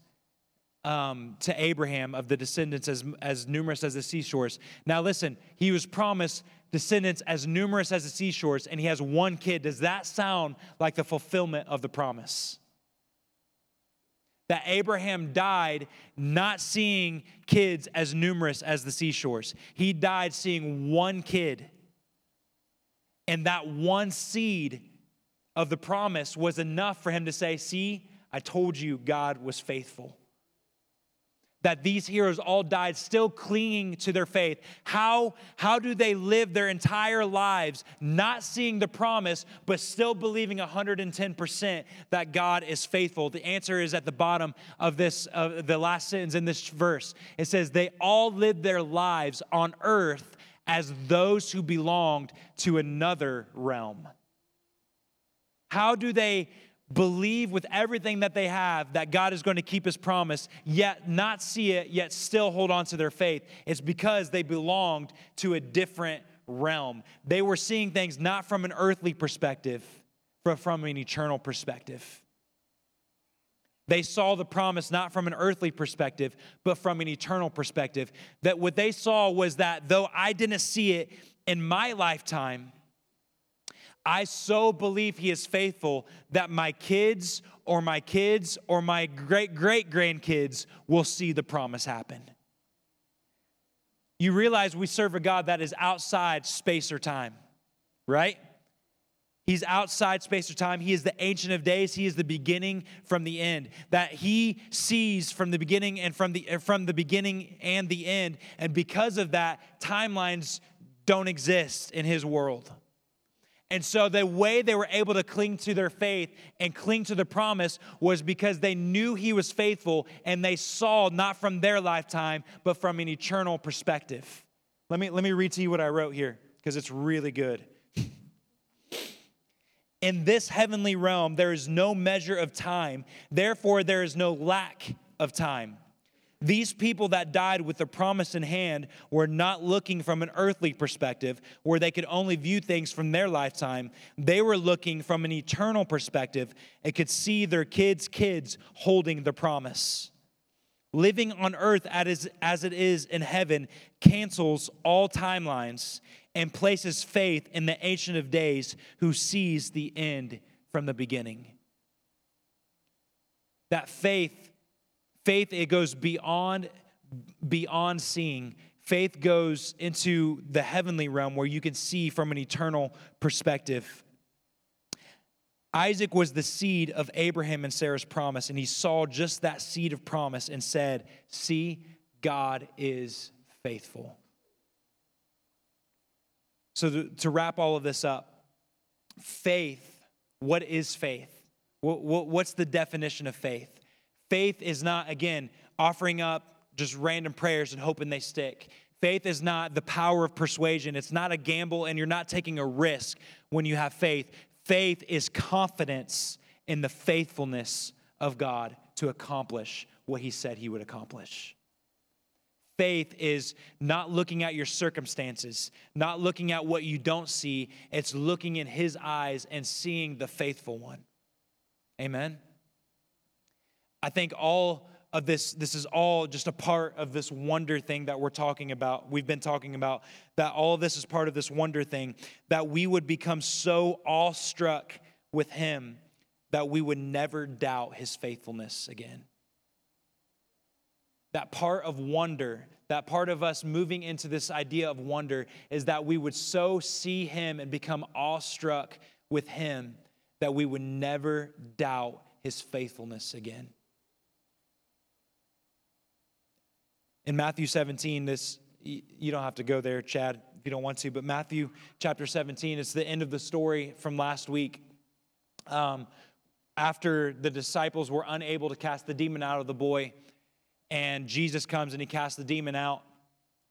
um, 0.83 1.37
to 1.41 1.53
Abraham 1.61 2.15
of 2.15 2.27
the 2.27 2.35
descendants 2.35 2.87
as, 2.87 3.03
as 3.21 3.47
numerous 3.47 3.83
as 3.83 3.93
the 3.93 4.01
seashores. 4.01 4.59
Now, 4.85 5.01
listen, 5.01 5.37
he 5.55 5.71
was 5.71 5.85
promised 5.85 6.43
descendants 6.71 7.21
as 7.27 7.45
numerous 7.45 7.91
as 7.91 8.03
the 8.03 8.09
seashores, 8.09 8.65
and 8.65 8.79
he 8.79 8.87
has 8.87 9.01
one 9.01 9.37
kid. 9.37 9.61
Does 9.61 9.79
that 9.79 10.05
sound 10.05 10.55
like 10.79 10.95
the 10.95 11.03
fulfillment 11.03 11.67
of 11.67 11.81
the 11.81 11.89
promise? 11.89 12.57
That 14.49 14.63
Abraham 14.65 15.33
died 15.33 15.87
not 16.17 16.59
seeing 16.59 17.23
kids 17.45 17.87
as 17.93 18.13
numerous 18.13 18.61
as 18.61 18.83
the 18.83 18.91
seashores. 18.91 19.53
He 19.73 19.93
died 19.93 20.33
seeing 20.33 20.91
one 20.91 21.21
kid. 21.21 21.69
And 23.27 23.45
that 23.45 23.67
one 23.67 24.11
seed 24.11 24.81
of 25.55 25.69
the 25.69 25.77
promise 25.77 26.35
was 26.35 26.59
enough 26.59 27.01
for 27.01 27.11
him 27.11 27.25
to 27.25 27.31
say, 27.31 27.57
See, 27.57 28.09
I 28.33 28.39
told 28.39 28.77
you 28.77 28.97
God 28.97 29.37
was 29.37 29.59
faithful. 29.59 30.17
That 31.61 31.81
these 31.81 32.07
heroes 32.07 32.39
all 32.39 32.63
died 32.63 32.97
still 32.97 33.29
clinging 33.29 33.95
to 33.97 34.11
their 34.11 34.25
faith. 34.25 34.59
How, 34.83 35.35
how 35.55 35.79
do 35.79 35.95
they 35.95 36.13
live 36.13 36.53
their 36.53 36.67
entire 36.67 37.25
lives 37.25 37.85
not 38.01 38.43
seeing 38.43 38.79
the 38.79 38.87
promise, 38.89 39.45
but 39.65 39.79
still 39.79 40.13
believing 40.13 40.57
110% 40.57 41.83
that 42.09 42.33
God 42.33 42.65
is 42.65 42.85
faithful? 42.85 43.29
The 43.29 43.45
answer 43.45 43.79
is 43.79 43.93
at 43.93 44.03
the 44.03 44.11
bottom 44.11 44.55
of 44.77 44.97
this, 44.97 45.25
of 45.27 45.65
the 45.65 45.77
last 45.77 46.09
sentence 46.09 46.35
in 46.35 46.43
this 46.43 46.67
verse. 46.67 47.13
It 47.37 47.45
says, 47.45 47.71
They 47.71 47.91
all 48.01 48.33
lived 48.33 48.63
their 48.63 48.81
lives 48.81 49.41
on 49.53 49.73
earth 49.81 50.35
as 50.67 50.91
those 51.07 51.51
who 51.51 51.63
belonged 51.63 52.33
to 52.57 52.77
another 52.77 53.47
realm. 53.53 54.07
How 55.71 55.95
do 55.95 56.11
they 56.11 56.49
believe 56.93 57.51
with 57.51 57.65
everything 57.71 58.21
that 58.21 58.33
they 58.33 58.47
have 58.47 58.93
that 58.93 59.11
God 59.11 59.33
is 59.33 59.41
going 59.41 59.55
to 59.55 59.61
keep 59.61 59.85
his 59.85 59.97
promise, 59.97 60.47
yet 60.63 61.09
not 61.09 61.41
see 61.41 61.71
it, 61.71 61.87
yet 61.89 62.11
still 62.13 62.51
hold 62.51 62.71
on 62.71 62.85
to 62.85 62.97
their 62.97 63.11
faith. 63.11 63.43
It's 63.65 63.81
because 63.81 64.29
they 64.29 64.43
belonged 64.43 65.13
to 65.37 65.53
a 65.53 65.59
different 65.59 66.23
realm. 66.47 67.03
They 67.25 67.41
were 67.41 67.55
seeing 67.55 67.91
things 67.91 68.19
not 68.19 68.45
from 68.45 68.65
an 68.65 68.73
earthly 68.73 69.13
perspective, 69.13 69.83
but 70.43 70.59
from 70.59 70.83
an 70.83 70.97
eternal 70.97 71.39
perspective. 71.39 72.21
They 73.87 74.01
saw 74.01 74.35
the 74.35 74.45
promise 74.45 74.91
not 74.91 75.11
from 75.11 75.27
an 75.27 75.33
earthly 75.33 75.71
perspective, 75.71 76.35
but 76.63 76.77
from 76.77 77.01
an 77.01 77.07
eternal 77.07 77.49
perspective. 77.49 78.11
That 78.41 78.57
what 78.57 78.75
they 78.75 78.91
saw 78.91 79.29
was 79.29 79.57
that 79.57 79.89
though 79.89 80.07
I 80.15 80.33
didn't 80.33 80.59
see 80.59 80.93
it 80.93 81.11
in 81.47 81.61
my 81.61 81.91
lifetime, 81.91 82.71
I 84.05 84.25
so 84.25 84.73
believe 84.73 85.17
he 85.17 85.31
is 85.31 85.45
faithful 85.45 86.07
that 86.31 86.49
my 86.49 86.71
kids 86.73 87.41
or 87.65 87.81
my 87.81 87.99
kids 87.99 88.57
or 88.67 88.81
my 88.81 89.05
great 89.05 89.55
great 89.55 89.89
grandkids 89.89 90.65
will 90.87 91.05
see 91.05 91.31
the 91.31 91.43
promise 91.43 91.85
happen. 91.85 92.21
You 94.19 94.33
realize 94.33 94.75
we 94.75 94.87
serve 94.87 95.15
a 95.15 95.19
God 95.19 95.47
that 95.47 95.61
is 95.61 95.73
outside 95.77 96.45
space 96.45 96.91
or 96.91 96.99
time, 96.99 97.33
right? 98.07 98.37
He's 99.45 99.63
outside 99.63 100.23
space 100.23 100.49
or 100.49 100.53
time. 100.53 100.79
He 100.79 100.93
is 100.93 101.03
the 101.03 101.13
Ancient 101.21 101.51
of 101.51 101.63
Days. 101.63 101.93
He 101.93 102.05
is 102.05 102.15
the 102.15 102.23
beginning 102.23 102.85
from 103.03 103.25
the 103.25 103.41
end. 103.41 103.69
That 103.89 104.13
He 104.13 104.61
sees 104.69 105.31
from 105.31 105.51
the 105.51 105.59
beginning 105.59 105.99
and 105.99 106.15
from 106.15 106.31
the, 106.31 106.49
uh, 106.49 106.59
from 106.59 106.85
the 106.85 106.93
beginning 106.93 107.57
and 107.61 107.89
the 107.89 108.05
end. 108.05 108.37
And 108.57 108.73
because 108.73 109.17
of 109.17 109.31
that, 109.31 109.81
timelines 109.81 110.61
don't 111.05 111.27
exist 111.27 111.91
in 111.91 112.05
His 112.05 112.25
world. 112.25 112.71
And 113.73 113.83
so 113.83 114.07
the 114.07 114.23
way 114.23 114.61
they 114.61 114.75
were 114.75 114.87
able 114.91 115.15
to 115.15 115.23
cling 115.23 115.57
to 115.57 115.73
their 115.73 115.89
faith 115.89 116.29
and 116.59 116.75
cling 116.75 117.05
to 117.05 117.15
the 117.15 117.25
promise 117.25 117.79
was 117.99 118.21
because 118.21 118.59
they 118.59 118.75
knew 118.75 119.15
He 119.15 119.33
was 119.33 119.51
faithful 119.51 120.05
and 120.25 120.45
they 120.45 120.57
saw 120.57 121.09
not 121.11 121.37
from 121.37 121.59
their 121.59 121.81
lifetime, 121.81 122.43
but 122.63 122.77
from 122.77 122.99
an 122.99 123.07
eternal 123.07 123.57
perspective. 123.57 124.45
Let 124.91 124.99
me, 124.99 125.09
let 125.09 125.23
me 125.23 125.31
read 125.31 125.53
to 125.53 125.63
you 125.63 125.71
what 125.71 125.81
I 125.81 125.87
wrote 125.87 126.13
here 126.13 126.37
because 126.59 126.75
it's 126.75 126.91
really 126.91 127.31
good. 127.31 127.65
In 130.01 130.23
this 130.23 130.49
heavenly 130.49 130.95
realm, 130.95 131.35
there 131.35 131.51
is 131.51 131.67
no 131.67 131.95
measure 131.95 132.35
of 132.35 132.53
time, 132.53 133.05
therefore, 133.31 133.83
there 133.83 134.03
is 134.03 134.15
no 134.15 134.33
lack 134.33 134.93
of 135.19 135.33
time. 135.33 135.77
These 136.43 136.73
people 136.73 137.07
that 137.07 137.31
died 137.31 137.61
with 137.61 137.77
the 137.77 137.87
promise 137.87 138.35
in 138.35 138.43
hand 138.43 138.87
were 139.09 139.27
not 139.27 139.63
looking 139.63 140.01
from 140.01 140.21
an 140.21 140.29
earthly 140.35 140.73
perspective 140.73 141.39
where 141.63 141.79
they 141.79 141.89
could 141.89 142.05
only 142.09 142.35
view 142.35 142.59
things 142.59 142.91
from 142.91 143.13
their 143.13 143.29
lifetime. 143.29 143.91
They 144.17 144.41
were 144.41 144.57
looking 144.57 145.01
from 145.01 145.23
an 145.23 145.31
eternal 145.31 145.85
perspective 145.85 146.53
and 146.83 146.93
could 146.93 147.09
see 147.09 147.45
their 147.45 147.63
kids' 147.63 148.09
kids 148.09 148.57
holding 148.73 149.23
the 149.23 149.31
promise. 149.31 150.11
Living 150.91 151.31
on 151.31 151.55
earth 151.55 151.87
as 151.89 152.63
it 152.65 152.73
is 152.73 153.05
in 153.05 153.21
heaven 153.21 153.69
cancels 154.01 154.69
all 154.83 155.07
timelines 155.07 156.01
and 156.35 156.53
places 156.53 157.03
faith 157.03 157.47
in 157.53 157.67
the 157.67 157.77
Ancient 157.85 158.17
of 158.17 158.29
Days 158.29 158.75
who 158.97 159.13
sees 159.13 159.71
the 159.71 159.93
end 159.95 160.41
from 160.73 160.87
the 160.87 160.93
beginning. 160.93 161.47
That 163.71 163.87
faith, 163.87 164.42
faith, 165.25 165.53
it 165.53 165.67
goes 165.67 165.93
beyond, 165.95 166.69
beyond 167.47 168.01
seeing. 168.01 168.55
Faith 168.81 169.19
goes 169.19 169.73
into 169.79 170.41
the 170.49 170.61
heavenly 170.61 171.07
realm 171.07 171.35
where 171.35 171.47
you 171.47 171.61
can 171.61 171.73
see 171.73 172.09
from 172.09 172.31
an 172.31 172.37
eternal 172.37 172.93
perspective. 173.19 174.03
Isaac 175.73 176.13
was 176.13 176.33
the 176.33 176.43
seed 176.43 176.91
of 176.91 177.09
Abraham 177.15 177.63
and 177.63 177.73
Sarah's 177.73 178.05
promise, 178.05 178.49
and 178.49 178.59
he 178.59 178.65
saw 178.65 179.05
just 179.05 179.41
that 179.41 179.61
seed 179.61 179.93
of 179.93 180.05
promise 180.05 180.49
and 180.49 180.63
said, 180.63 181.07
See, 181.27 181.83
God 182.21 182.67
is 182.77 183.31
faithful. 183.63 184.17
So, 186.75 186.89
to, 186.89 187.09
to 187.09 187.29
wrap 187.29 187.57
all 187.57 187.75
of 187.75 187.83
this 187.83 188.03
up, 188.03 188.43
faith, 189.19 190.05
what 190.39 190.63
is 190.63 190.95
faith? 190.95 191.29
What, 191.81 192.01
what, 192.01 192.27
what's 192.27 192.53
the 192.53 192.65
definition 192.65 193.27
of 193.27 193.35
faith? 193.35 193.69
Faith 194.29 194.61
is 194.61 194.83
not, 194.83 195.09
again, 195.09 195.49
offering 195.77 196.21
up 196.21 196.55
just 196.75 196.95
random 196.95 197.33
prayers 197.33 197.73
and 197.73 197.81
hoping 197.81 198.09
they 198.09 198.19
stick. 198.19 198.69
Faith 199.01 199.25
is 199.25 199.41
not 199.41 199.75
the 199.75 199.81
power 199.81 200.25
of 200.25 200.33
persuasion. 200.33 200.95
It's 200.95 201.11
not 201.11 201.31
a 201.31 201.37
gamble, 201.37 201.85
and 201.85 201.97
you're 201.97 202.07
not 202.07 202.27
taking 202.27 202.57
a 202.57 202.65
risk 202.65 203.17
when 203.49 203.65
you 203.65 203.75
have 203.75 203.93
faith. 203.93 204.31
Faith 204.65 205.03
is 205.07 205.27
confidence 205.29 206.37
in 206.67 206.81
the 206.81 206.89
faithfulness 206.89 207.91
of 208.19 208.37
God 208.37 208.75
to 208.95 209.09
accomplish 209.09 209.87
what 210.05 210.21
He 210.21 210.31
said 210.31 210.57
He 210.57 210.69
would 210.69 210.81
accomplish. 210.81 211.55
Faith 212.79 213.13
is 213.19 213.53
not 213.79 214.09
looking 214.09 214.41
at 214.41 214.55
your 214.55 214.65
circumstances, 214.65 215.71
not 215.95 216.19
looking 216.19 216.51
at 216.51 216.65
what 216.65 216.83
you 216.83 216.97
don't 216.97 217.29
see. 217.29 217.69
It's 217.91 218.15
looking 218.15 218.55
in 218.55 218.67
His 218.67 218.97
eyes 219.01 219.45
and 219.51 219.67
seeing 219.67 220.17
the 220.17 220.27
faithful 220.27 220.79
one. 220.79 221.03
Amen. 222.01 222.39
I 224.03 224.09
think 224.09 224.33
all 224.37 224.87
of 225.11 225.25
this, 225.25 225.53
this 225.53 225.73
is 225.73 225.87
all 225.87 226.27
just 226.27 226.47
a 226.47 226.51
part 226.51 226.95
of 226.97 227.13
this 227.13 227.31
wonder 227.31 227.79
thing 227.79 228.05
that 228.05 228.19
we're 228.19 228.29
talking 228.29 228.71
about. 228.71 229.09
We've 229.11 229.25
been 229.25 229.39
talking 229.39 229.73
about 229.73 230.03
that 230.35 230.53
all 230.53 230.77
this 230.77 230.97
is 230.97 231.05
part 231.05 231.27
of 231.27 231.33
this 231.33 231.49
wonder 231.49 231.83
thing, 231.83 232.13
that 232.49 232.67
we 232.67 232.85
would 232.85 233.07
become 233.07 233.41
so 233.41 234.01
awestruck 234.05 234.93
with 235.31 235.49
Him 235.51 235.97
that 236.51 236.69
we 236.69 236.81
would 236.81 236.99
never 236.99 237.47
doubt 237.47 237.95
His 237.95 238.15
faithfulness 238.15 238.87
again 238.87 239.23
that 241.33 241.51
part 241.51 241.83
of 241.83 241.99
wonder, 241.99 242.65
that 242.87 243.07
part 243.07 243.27
of 243.27 243.43
us 243.43 243.63
moving 243.63 244.03
into 244.03 244.27
this 244.27 244.49
idea 244.49 244.89
of 244.89 244.99
wonder, 244.99 245.47
is 245.69 245.85
that 245.85 246.05
we 246.05 246.17
would 246.17 246.35
so 246.35 246.79
see 246.79 247.25
Him 247.25 247.59
and 247.59 247.69
become 247.69 248.05
awestruck 248.15 248.97
with 249.29 249.47
Him 249.47 249.95
that 250.39 250.53
we 250.53 250.65
would 250.65 250.81
never 250.81 251.53
doubt 251.75 252.21
His 252.43 252.61
faithfulness 252.61 253.33
again. 253.33 253.69
In 257.25 257.35
Matthew 257.35 257.67
17, 257.67 258.25
this 258.25 258.59
you 258.81 259.31
don't 259.31 259.43
have 259.43 259.55
to 259.55 259.63
go 259.63 259.79
there, 259.79 260.01
Chad, 260.01 260.41
if 260.59 260.65
you 260.65 260.71
don't 260.71 260.83
want 260.83 260.97
to, 260.99 261.11
but 261.11 261.23
Matthew 261.23 261.69
chapter 261.99 262.25
17, 262.25 262.79
it's 262.79 262.91
the 262.91 263.05
end 263.07 263.21
of 263.21 263.31
the 263.31 263.39
story 263.39 263.93
from 263.97 264.17
last 264.17 264.49
week. 264.49 264.81
Um, 265.67 266.07
after 266.75 267.31
the 267.31 267.49
disciples 267.49 268.11
were 268.11 268.25
unable 268.27 268.67
to 268.67 268.75
cast 268.75 269.07
the 269.07 269.13
demon 269.13 269.41
out 269.41 269.61
of 269.61 269.67
the 269.67 269.73
boy, 269.73 270.13
and 270.91 271.27
Jesus 271.27 271.65
comes 271.65 271.93
and 271.93 272.01
he 272.01 272.05
casts 272.05 272.35
the 272.35 272.43
demon 272.43 272.75
out. 272.75 273.03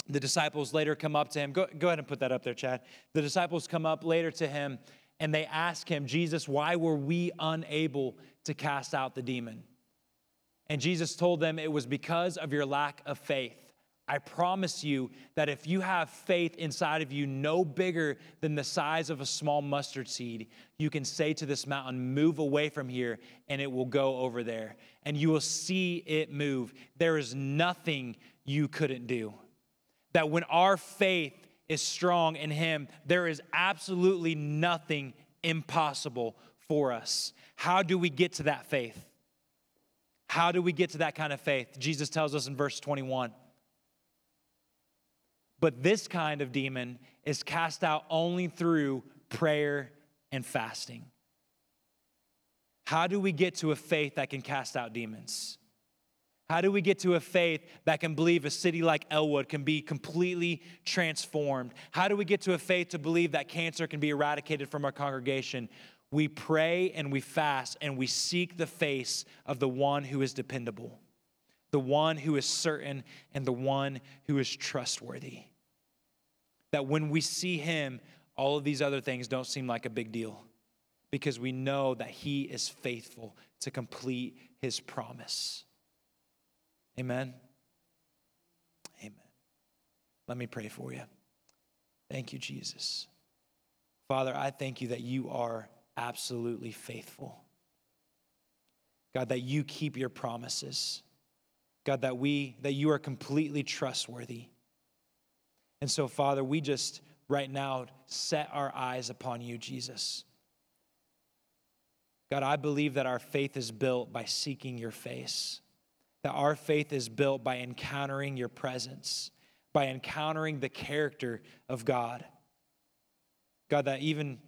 The 0.09 0.21
disciples 0.21 0.73
later 0.73 0.97
come 0.97 1.15
up 1.15 1.29
to 1.31 1.39
him. 1.39 1.53
Go, 1.53 1.67
go 1.79 1.89
ahead 1.89 1.99
and 1.99 2.09
put 2.09 2.21
that 2.21 2.33
up 2.33 2.43
there, 2.43 2.55
Chad. 2.55 2.81
The 3.13 3.23
disciples 3.23 3.67
come 3.67 3.87
up 3.87 4.03
later 4.03 4.31
to 4.33 4.49
him 4.49 4.79
and 5.21 5.33
they 5.33 5.45
ask 5.45 5.89
him, 5.89 6.07
Jesus, 6.07 6.49
why 6.49 6.75
were 6.75 6.97
we 6.97 7.31
unable 7.39 8.17
to 8.45 8.55
cast 8.55 8.95
out 8.95 9.15
the 9.15 9.23
demon? 9.23 9.63
And 10.73 10.81
Jesus 10.81 11.15
told 11.15 11.39
them 11.41 11.59
it 11.59 11.71
was 11.71 11.85
because 11.85 12.39
of 12.39 12.51
your 12.51 12.65
lack 12.65 13.03
of 13.05 13.19
faith. 13.19 13.55
I 14.09 14.17
promise 14.17 14.83
you 14.83 15.11
that 15.35 15.51
if 15.51 15.67
you 15.67 15.83
have 15.83 16.09
faith 16.09 16.55
inside 16.55 17.03
of 17.03 17.13
you 17.13 17.27
no 17.27 17.63
bigger 17.63 18.17
than 18.41 18.55
the 18.55 18.65
size 18.65 19.11
of 19.11 19.21
a 19.21 19.27
small 19.27 19.61
mustard 19.61 20.09
seed, 20.09 20.47
you 20.79 20.89
can 20.89 21.05
say 21.05 21.35
to 21.35 21.45
this 21.45 21.67
mountain, 21.67 22.15
Move 22.15 22.39
away 22.39 22.71
from 22.71 22.89
here, 22.89 23.19
and 23.49 23.61
it 23.61 23.71
will 23.71 23.85
go 23.85 24.17
over 24.17 24.43
there. 24.43 24.77
And 25.03 25.15
you 25.15 25.29
will 25.29 25.43
see 25.43 26.03
it 26.07 26.33
move. 26.33 26.73
There 26.97 27.19
is 27.19 27.35
nothing 27.35 28.17
you 28.47 28.67
couldn't 28.67 29.07
do. 29.07 29.35
That 30.15 30.31
when 30.31 30.45
our 30.45 30.79
faith 30.79 31.35
is 31.69 31.83
strong 31.83 32.35
in 32.37 32.51
Him, 32.51 32.89
there 33.05 33.27
is 33.27 33.43
absolutely 33.53 34.35
nothing 34.35 35.13
impossible 35.43 36.35
for 36.67 36.93
us. 36.93 37.35
How 37.57 37.83
do 37.83 37.99
we 37.99 38.09
get 38.09 38.33
to 38.37 38.45
that 38.45 38.65
faith? 38.65 39.12
How 40.33 40.51
do 40.51 40.63
we 40.63 40.73
get 40.73 40.89
to 40.93 40.99
that 40.99 41.15
kind 41.15 41.31
of 41.31 41.43
faith? 41.43 41.79
Jesus 41.79 42.09
tells 42.09 42.35
us 42.35 42.47
in 42.47 42.57
verse 42.57 42.81
21. 42.81 43.33
But 45.61 45.83
this 45.83 46.09
kind 46.09 46.41
of 46.41 46.53
demon 46.53 46.99
is 47.23 47.43
cast 47.43 47.85
out 47.85 48.05
only 48.09 48.47
through 48.49 49.03
prayer 49.29 49.91
and 50.33 50.43
fasting. 50.43 51.05
How 52.87 53.09
do 53.09 53.21
we 53.21 53.33
get 53.33 53.57
to 53.57 53.73
a 53.73 53.77
faith 53.77 54.15
that 54.15 54.31
can 54.31 54.41
cast 54.41 54.75
out 54.75 54.95
demons? 54.95 55.59
How 56.49 56.63
do 56.63 56.73
we 56.73 56.81
get 56.81 57.01
to 57.01 57.15
a 57.17 57.21
faith 57.21 57.61
that 57.85 58.01
can 58.01 58.15
believe 58.15 58.47
a 58.47 58.51
city 58.51 58.81
like 58.81 59.05
Elwood 59.11 59.51
can 59.51 59.65
be 59.65 59.83
completely 59.83 60.63
transformed? 60.87 61.75
How 61.91 62.09
do 62.09 62.17
we 62.17 62.25
get 62.25 62.41
to 62.43 62.55
a 62.55 62.59
faith 62.59 62.89
to 62.89 62.99
believe 62.99 63.33
that 63.33 63.49
cancer 63.49 63.87
can 63.87 64.01
be 64.01 64.09
eradicated 64.09 64.71
from 64.71 64.87
our 64.87 64.93
congregation? 64.93 65.69
We 66.13 66.29
pray 66.29 66.93
and 66.93 67.11
we 67.11 67.21
fast 67.21 67.77
and 67.81 67.99
we 67.99 68.07
seek 68.07 68.57
the 68.57 68.67
face 68.67 69.25
of 69.45 69.59
the 69.59 69.69
one 69.69 70.05
who 70.05 70.23
is 70.23 70.33
dependable, 70.33 71.01
the 71.73 71.81
one 71.81 72.17
who 72.17 72.37
is 72.37 72.47
certain, 72.47 73.03
and 73.35 73.45
the 73.45 73.53
one 73.53 74.01
who 74.27 74.39
is 74.39 74.55
trustworthy 74.55 75.41
that 76.73 76.87
when 76.87 77.11
we 77.11 77.21
see 77.21 77.59
him, 77.59 78.01
all 78.37 78.57
of 78.57 78.65
these 78.65 78.83
other 78.83 79.01
things 79.01 79.29
don't 79.29 79.47
seem 79.47 79.67
like 79.67 79.87
a 79.87 79.91
big 79.91 80.11
deal 80.11 80.43
because 81.11 81.39
we 81.39 81.53
know 81.53 81.95
that 81.95 82.09
he 82.09 82.43
is 82.43 82.69
faithful 82.69 83.37
to 83.61 83.71
complete 83.71 84.37
his 84.61 84.81
promise. 84.81 85.65
Amen. 86.99 87.35
Amen. 89.01 89.13
Let 90.27 90.39
me 90.39 90.47
pray 90.47 90.69
for 90.69 90.93
you. 90.93 91.03
Thank 92.11 92.33
you, 92.33 92.39
Jesus. 92.39 93.07
Father, 94.09 94.35
I 94.35 94.51
thank 94.51 94.81
you 94.81 94.89
that 94.89 95.01
you 95.01 95.29
are 95.31 95.69
absolutely 95.97 96.73
faithful. 96.73 97.39
God, 99.15 99.29
that 99.29 99.41
you 99.41 99.65
keep 99.65 99.97
your 99.97 100.09
promises. 100.09 101.03
God, 101.85 102.03
that 102.03 102.17
we 102.17 102.57
that 102.63 102.73
you 102.73 102.91
are 102.91 102.99
completely 102.99 103.63
trustworthy. 103.63 104.47
And 105.81 105.91
so, 105.91 106.07
Father, 106.07 106.45
we 106.45 106.61
just 106.61 107.01
right 107.29 107.51
now 107.51 107.87
set 108.07 108.49
our 108.53 108.73
eyes 108.75 109.11
upon 109.11 109.41
you, 109.41 109.59
Jesus. 109.59 110.25
God, 112.31 112.43
I 112.43 112.57
believe 112.57 112.95
that 112.95 113.05
our 113.05 113.19
faith 113.19 113.57
is 113.57 113.71
built 113.71 114.13
by 114.13 114.25
seeking 114.25 114.79
your 114.79 114.91
face, 114.91 115.61
that 116.23 116.31
our 116.31 116.55
faith 116.55 116.93
is 116.93 117.09
built 117.09 117.45
by 117.45 117.59
encountering 117.59 118.37
your 118.37 118.49
presence, 118.49 119.31
by 119.75 119.89
encountering 119.89 120.61
the 120.61 120.69
character 120.69 121.43
of 121.69 121.85
God. 121.85 122.25
God, 123.69 123.87
that 123.87 124.01
even, 124.01 124.39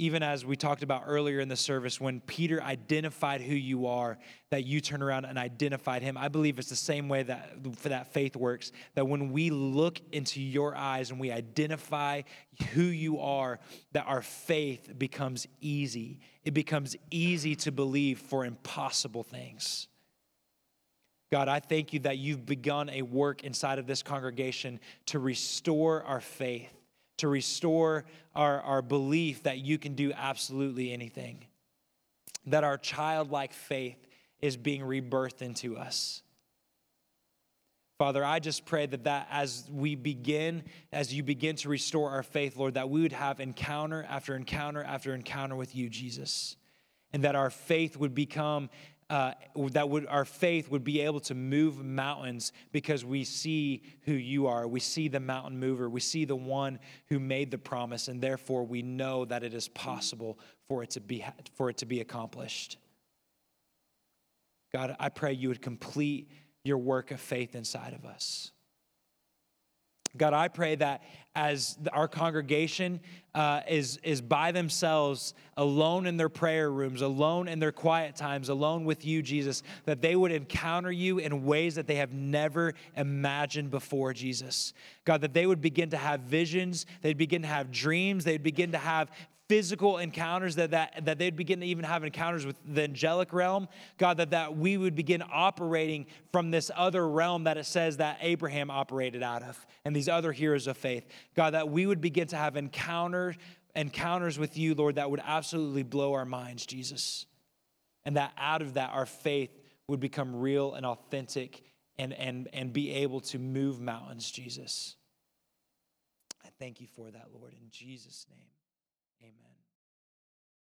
even 0.00 0.22
as 0.22 0.44
we 0.44 0.54
talked 0.54 0.84
about 0.84 1.02
earlier 1.06 1.40
in 1.40 1.48
the 1.48 1.56
service, 1.56 2.00
when 2.00 2.20
Peter 2.20 2.62
identified 2.62 3.40
who 3.40 3.54
you 3.54 3.86
are, 3.86 4.16
that 4.50 4.64
you 4.64 4.80
turn 4.80 5.02
around 5.02 5.24
and 5.24 5.36
identified 5.36 6.02
him. 6.02 6.16
I 6.16 6.28
believe 6.28 6.58
it's 6.60 6.68
the 6.68 6.76
same 6.76 7.08
way 7.08 7.24
that 7.24 7.56
for 7.76 7.88
that 7.88 8.12
faith 8.12 8.36
works. 8.36 8.70
That 8.94 9.08
when 9.08 9.32
we 9.32 9.50
look 9.50 10.00
into 10.12 10.40
your 10.40 10.76
eyes 10.76 11.10
and 11.10 11.18
we 11.18 11.32
identify 11.32 12.22
who 12.72 12.82
you 12.82 13.18
are, 13.18 13.58
that 13.92 14.06
our 14.06 14.22
faith 14.22 14.96
becomes 14.96 15.48
easy. 15.60 16.20
It 16.44 16.54
becomes 16.54 16.94
easy 17.10 17.56
to 17.56 17.72
believe 17.72 18.20
for 18.20 18.44
impossible 18.44 19.24
things. 19.24 19.88
God, 21.32 21.48
I 21.48 21.58
thank 21.58 21.92
you 21.92 21.98
that 22.00 22.18
you've 22.18 22.46
begun 22.46 22.88
a 22.88 23.02
work 23.02 23.42
inside 23.42 23.80
of 23.80 23.86
this 23.86 24.02
congregation 24.02 24.78
to 25.06 25.18
restore 25.18 26.04
our 26.04 26.20
faith 26.20 26.77
to 27.18 27.28
restore 27.28 28.04
our, 28.34 28.60
our 28.62 28.82
belief 28.82 29.44
that 29.44 29.58
you 29.58 29.78
can 29.78 29.94
do 29.94 30.12
absolutely 30.12 30.92
anything, 30.92 31.44
that 32.46 32.64
our 32.64 32.78
childlike 32.78 33.52
faith 33.52 34.06
is 34.40 34.56
being 34.56 34.82
rebirthed 34.82 35.42
into 35.42 35.76
us. 35.76 36.22
Father, 37.98 38.24
I 38.24 38.38
just 38.38 38.64
pray 38.64 38.86
that 38.86 39.04
that 39.04 39.26
as 39.28 39.68
we 39.72 39.96
begin, 39.96 40.62
as 40.92 41.12
you 41.12 41.24
begin 41.24 41.56
to 41.56 41.68
restore 41.68 42.10
our 42.10 42.22
faith, 42.22 42.56
Lord, 42.56 42.74
that 42.74 42.88
we 42.88 43.02
would 43.02 43.12
have 43.12 43.40
encounter 43.40 44.06
after 44.08 44.36
encounter 44.36 44.84
after 44.84 45.12
encounter 45.14 45.56
with 45.56 45.74
you, 45.74 45.88
Jesus, 45.88 46.56
and 47.12 47.24
that 47.24 47.34
our 47.34 47.50
faith 47.50 47.96
would 47.96 48.14
become 48.14 48.70
uh, 49.10 49.32
that 49.70 49.88
would 49.88 50.06
our 50.06 50.24
faith 50.24 50.70
would 50.70 50.84
be 50.84 51.00
able 51.00 51.20
to 51.20 51.34
move 51.34 51.82
mountains 51.82 52.52
because 52.72 53.04
we 53.04 53.24
see 53.24 53.82
who 54.02 54.12
you 54.12 54.46
are. 54.46 54.68
We 54.68 54.80
see 54.80 55.08
the 55.08 55.20
mountain 55.20 55.58
mover. 55.58 55.88
We 55.88 56.00
see 56.00 56.26
the 56.26 56.36
one 56.36 56.78
who 57.08 57.18
made 57.18 57.50
the 57.50 57.58
promise, 57.58 58.08
and 58.08 58.20
therefore 58.20 58.64
we 58.64 58.82
know 58.82 59.24
that 59.24 59.42
it 59.42 59.54
is 59.54 59.68
possible 59.68 60.38
for 60.68 60.82
it 60.82 60.90
to 60.90 61.00
be 61.00 61.24
for 61.54 61.70
it 61.70 61.78
to 61.78 61.86
be 61.86 62.00
accomplished. 62.00 62.76
God, 64.72 64.94
I 65.00 65.08
pray 65.08 65.32
you 65.32 65.48
would 65.48 65.62
complete 65.62 66.30
your 66.62 66.78
work 66.78 67.10
of 67.10 67.20
faith 67.20 67.54
inside 67.54 67.94
of 67.94 68.04
us. 68.04 68.52
God, 70.16 70.32
I 70.32 70.48
pray 70.48 70.74
that 70.76 71.02
as 71.34 71.78
our 71.92 72.08
congregation 72.08 73.00
uh, 73.34 73.60
is, 73.68 73.98
is 74.02 74.20
by 74.20 74.50
themselves, 74.50 75.34
alone 75.56 76.06
in 76.06 76.16
their 76.16 76.28
prayer 76.28 76.70
rooms, 76.70 77.02
alone 77.02 77.46
in 77.46 77.60
their 77.60 77.70
quiet 77.70 78.16
times, 78.16 78.48
alone 78.48 78.84
with 78.84 79.04
you, 79.04 79.22
Jesus, 79.22 79.62
that 79.84 80.02
they 80.02 80.16
would 80.16 80.32
encounter 80.32 80.90
you 80.90 81.18
in 81.18 81.44
ways 81.44 81.76
that 81.76 81.86
they 81.86 81.96
have 81.96 82.12
never 82.12 82.74
imagined 82.96 83.70
before, 83.70 84.12
Jesus. 84.12 84.72
God, 85.04 85.20
that 85.20 85.34
they 85.34 85.46
would 85.46 85.60
begin 85.60 85.90
to 85.90 85.96
have 85.96 86.20
visions, 86.22 86.86
they'd 87.02 87.16
begin 87.16 87.42
to 87.42 87.48
have 87.48 87.70
dreams, 87.70 88.24
they'd 88.24 88.42
begin 88.42 88.72
to 88.72 88.78
have 88.78 89.10
physical 89.48 89.96
encounters 89.96 90.56
that, 90.56 90.72
that, 90.72 91.04
that 91.04 91.18
they'd 91.18 91.34
begin 91.34 91.60
to 91.60 91.66
even 91.66 91.84
have 91.84 92.04
encounters 92.04 92.44
with 92.44 92.56
the 92.66 92.82
angelic 92.82 93.32
realm. 93.32 93.66
God 93.96 94.18
that, 94.18 94.30
that 94.30 94.56
we 94.56 94.76
would 94.76 94.94
begin 94.94 95.22
operating 95.32 96.06
from 96.32 96.50
this 96.50 96.70
other 96.76 97.08
realm 97.08 97.44
that 97.44 97.56
it 97.56 97.64
says 97.64 97.96
that 97.96 98.18
abraham 98.20 98.70
operated 98.70 99.22
out 99.22 99.42
of 99.42 99.66
and 99.84 99.96
these 99.96 100.08
other 100.08 100.32
heroes 100.32 100.66
of 100.66 100.76
faith. 100.76 101.06
God 101.34 101.54
that 101.54 101.68
we 101.70 101.86
would 101.86 102.00
begin 102.00 102.28
to 102.28 102.36
have 102.36 102.56
encounters 102.56 103.36
encounters 103.74 104.38
with 104.38 104.58
you 104.58 104.74
lord 104.74 104.96
that 104.96 105.10
would 105.10 105.20
absolutely 105.24 105.82
blow 105.82 106.12
our 106.12 106.24
minds 106.26 106.66
jesus. 106.66 107.26
And 108.04 108.16
that 108.16 108.32
out 108.36 108.62
of 108.62 108.74
that 108.74 108.90
our 108.92 109.06
faith 109.06 109.50
would 109.88 110.00
become 110.00 110.36
real 110.36 110.74
and 110.74 110.84
authentic 110.84 111.62
and, 111.98 112.12
and, 112.12 112.48
and 112.52 112.72
be 112.72 112.92
able 112.92 113.20
to 113.20 113.38
move 113.38 113.80
mountains 113.80 114.30
jesus. 114.30 114.96
I 116.44 116.48
thank 116.58 116.80
you 116.80 116.86
for 116.86 117.10
that 117.10 117.28
lord 117.32 117.54
in 117.54 117.70
jesus 117.70 118.26
name. 118.30 118.47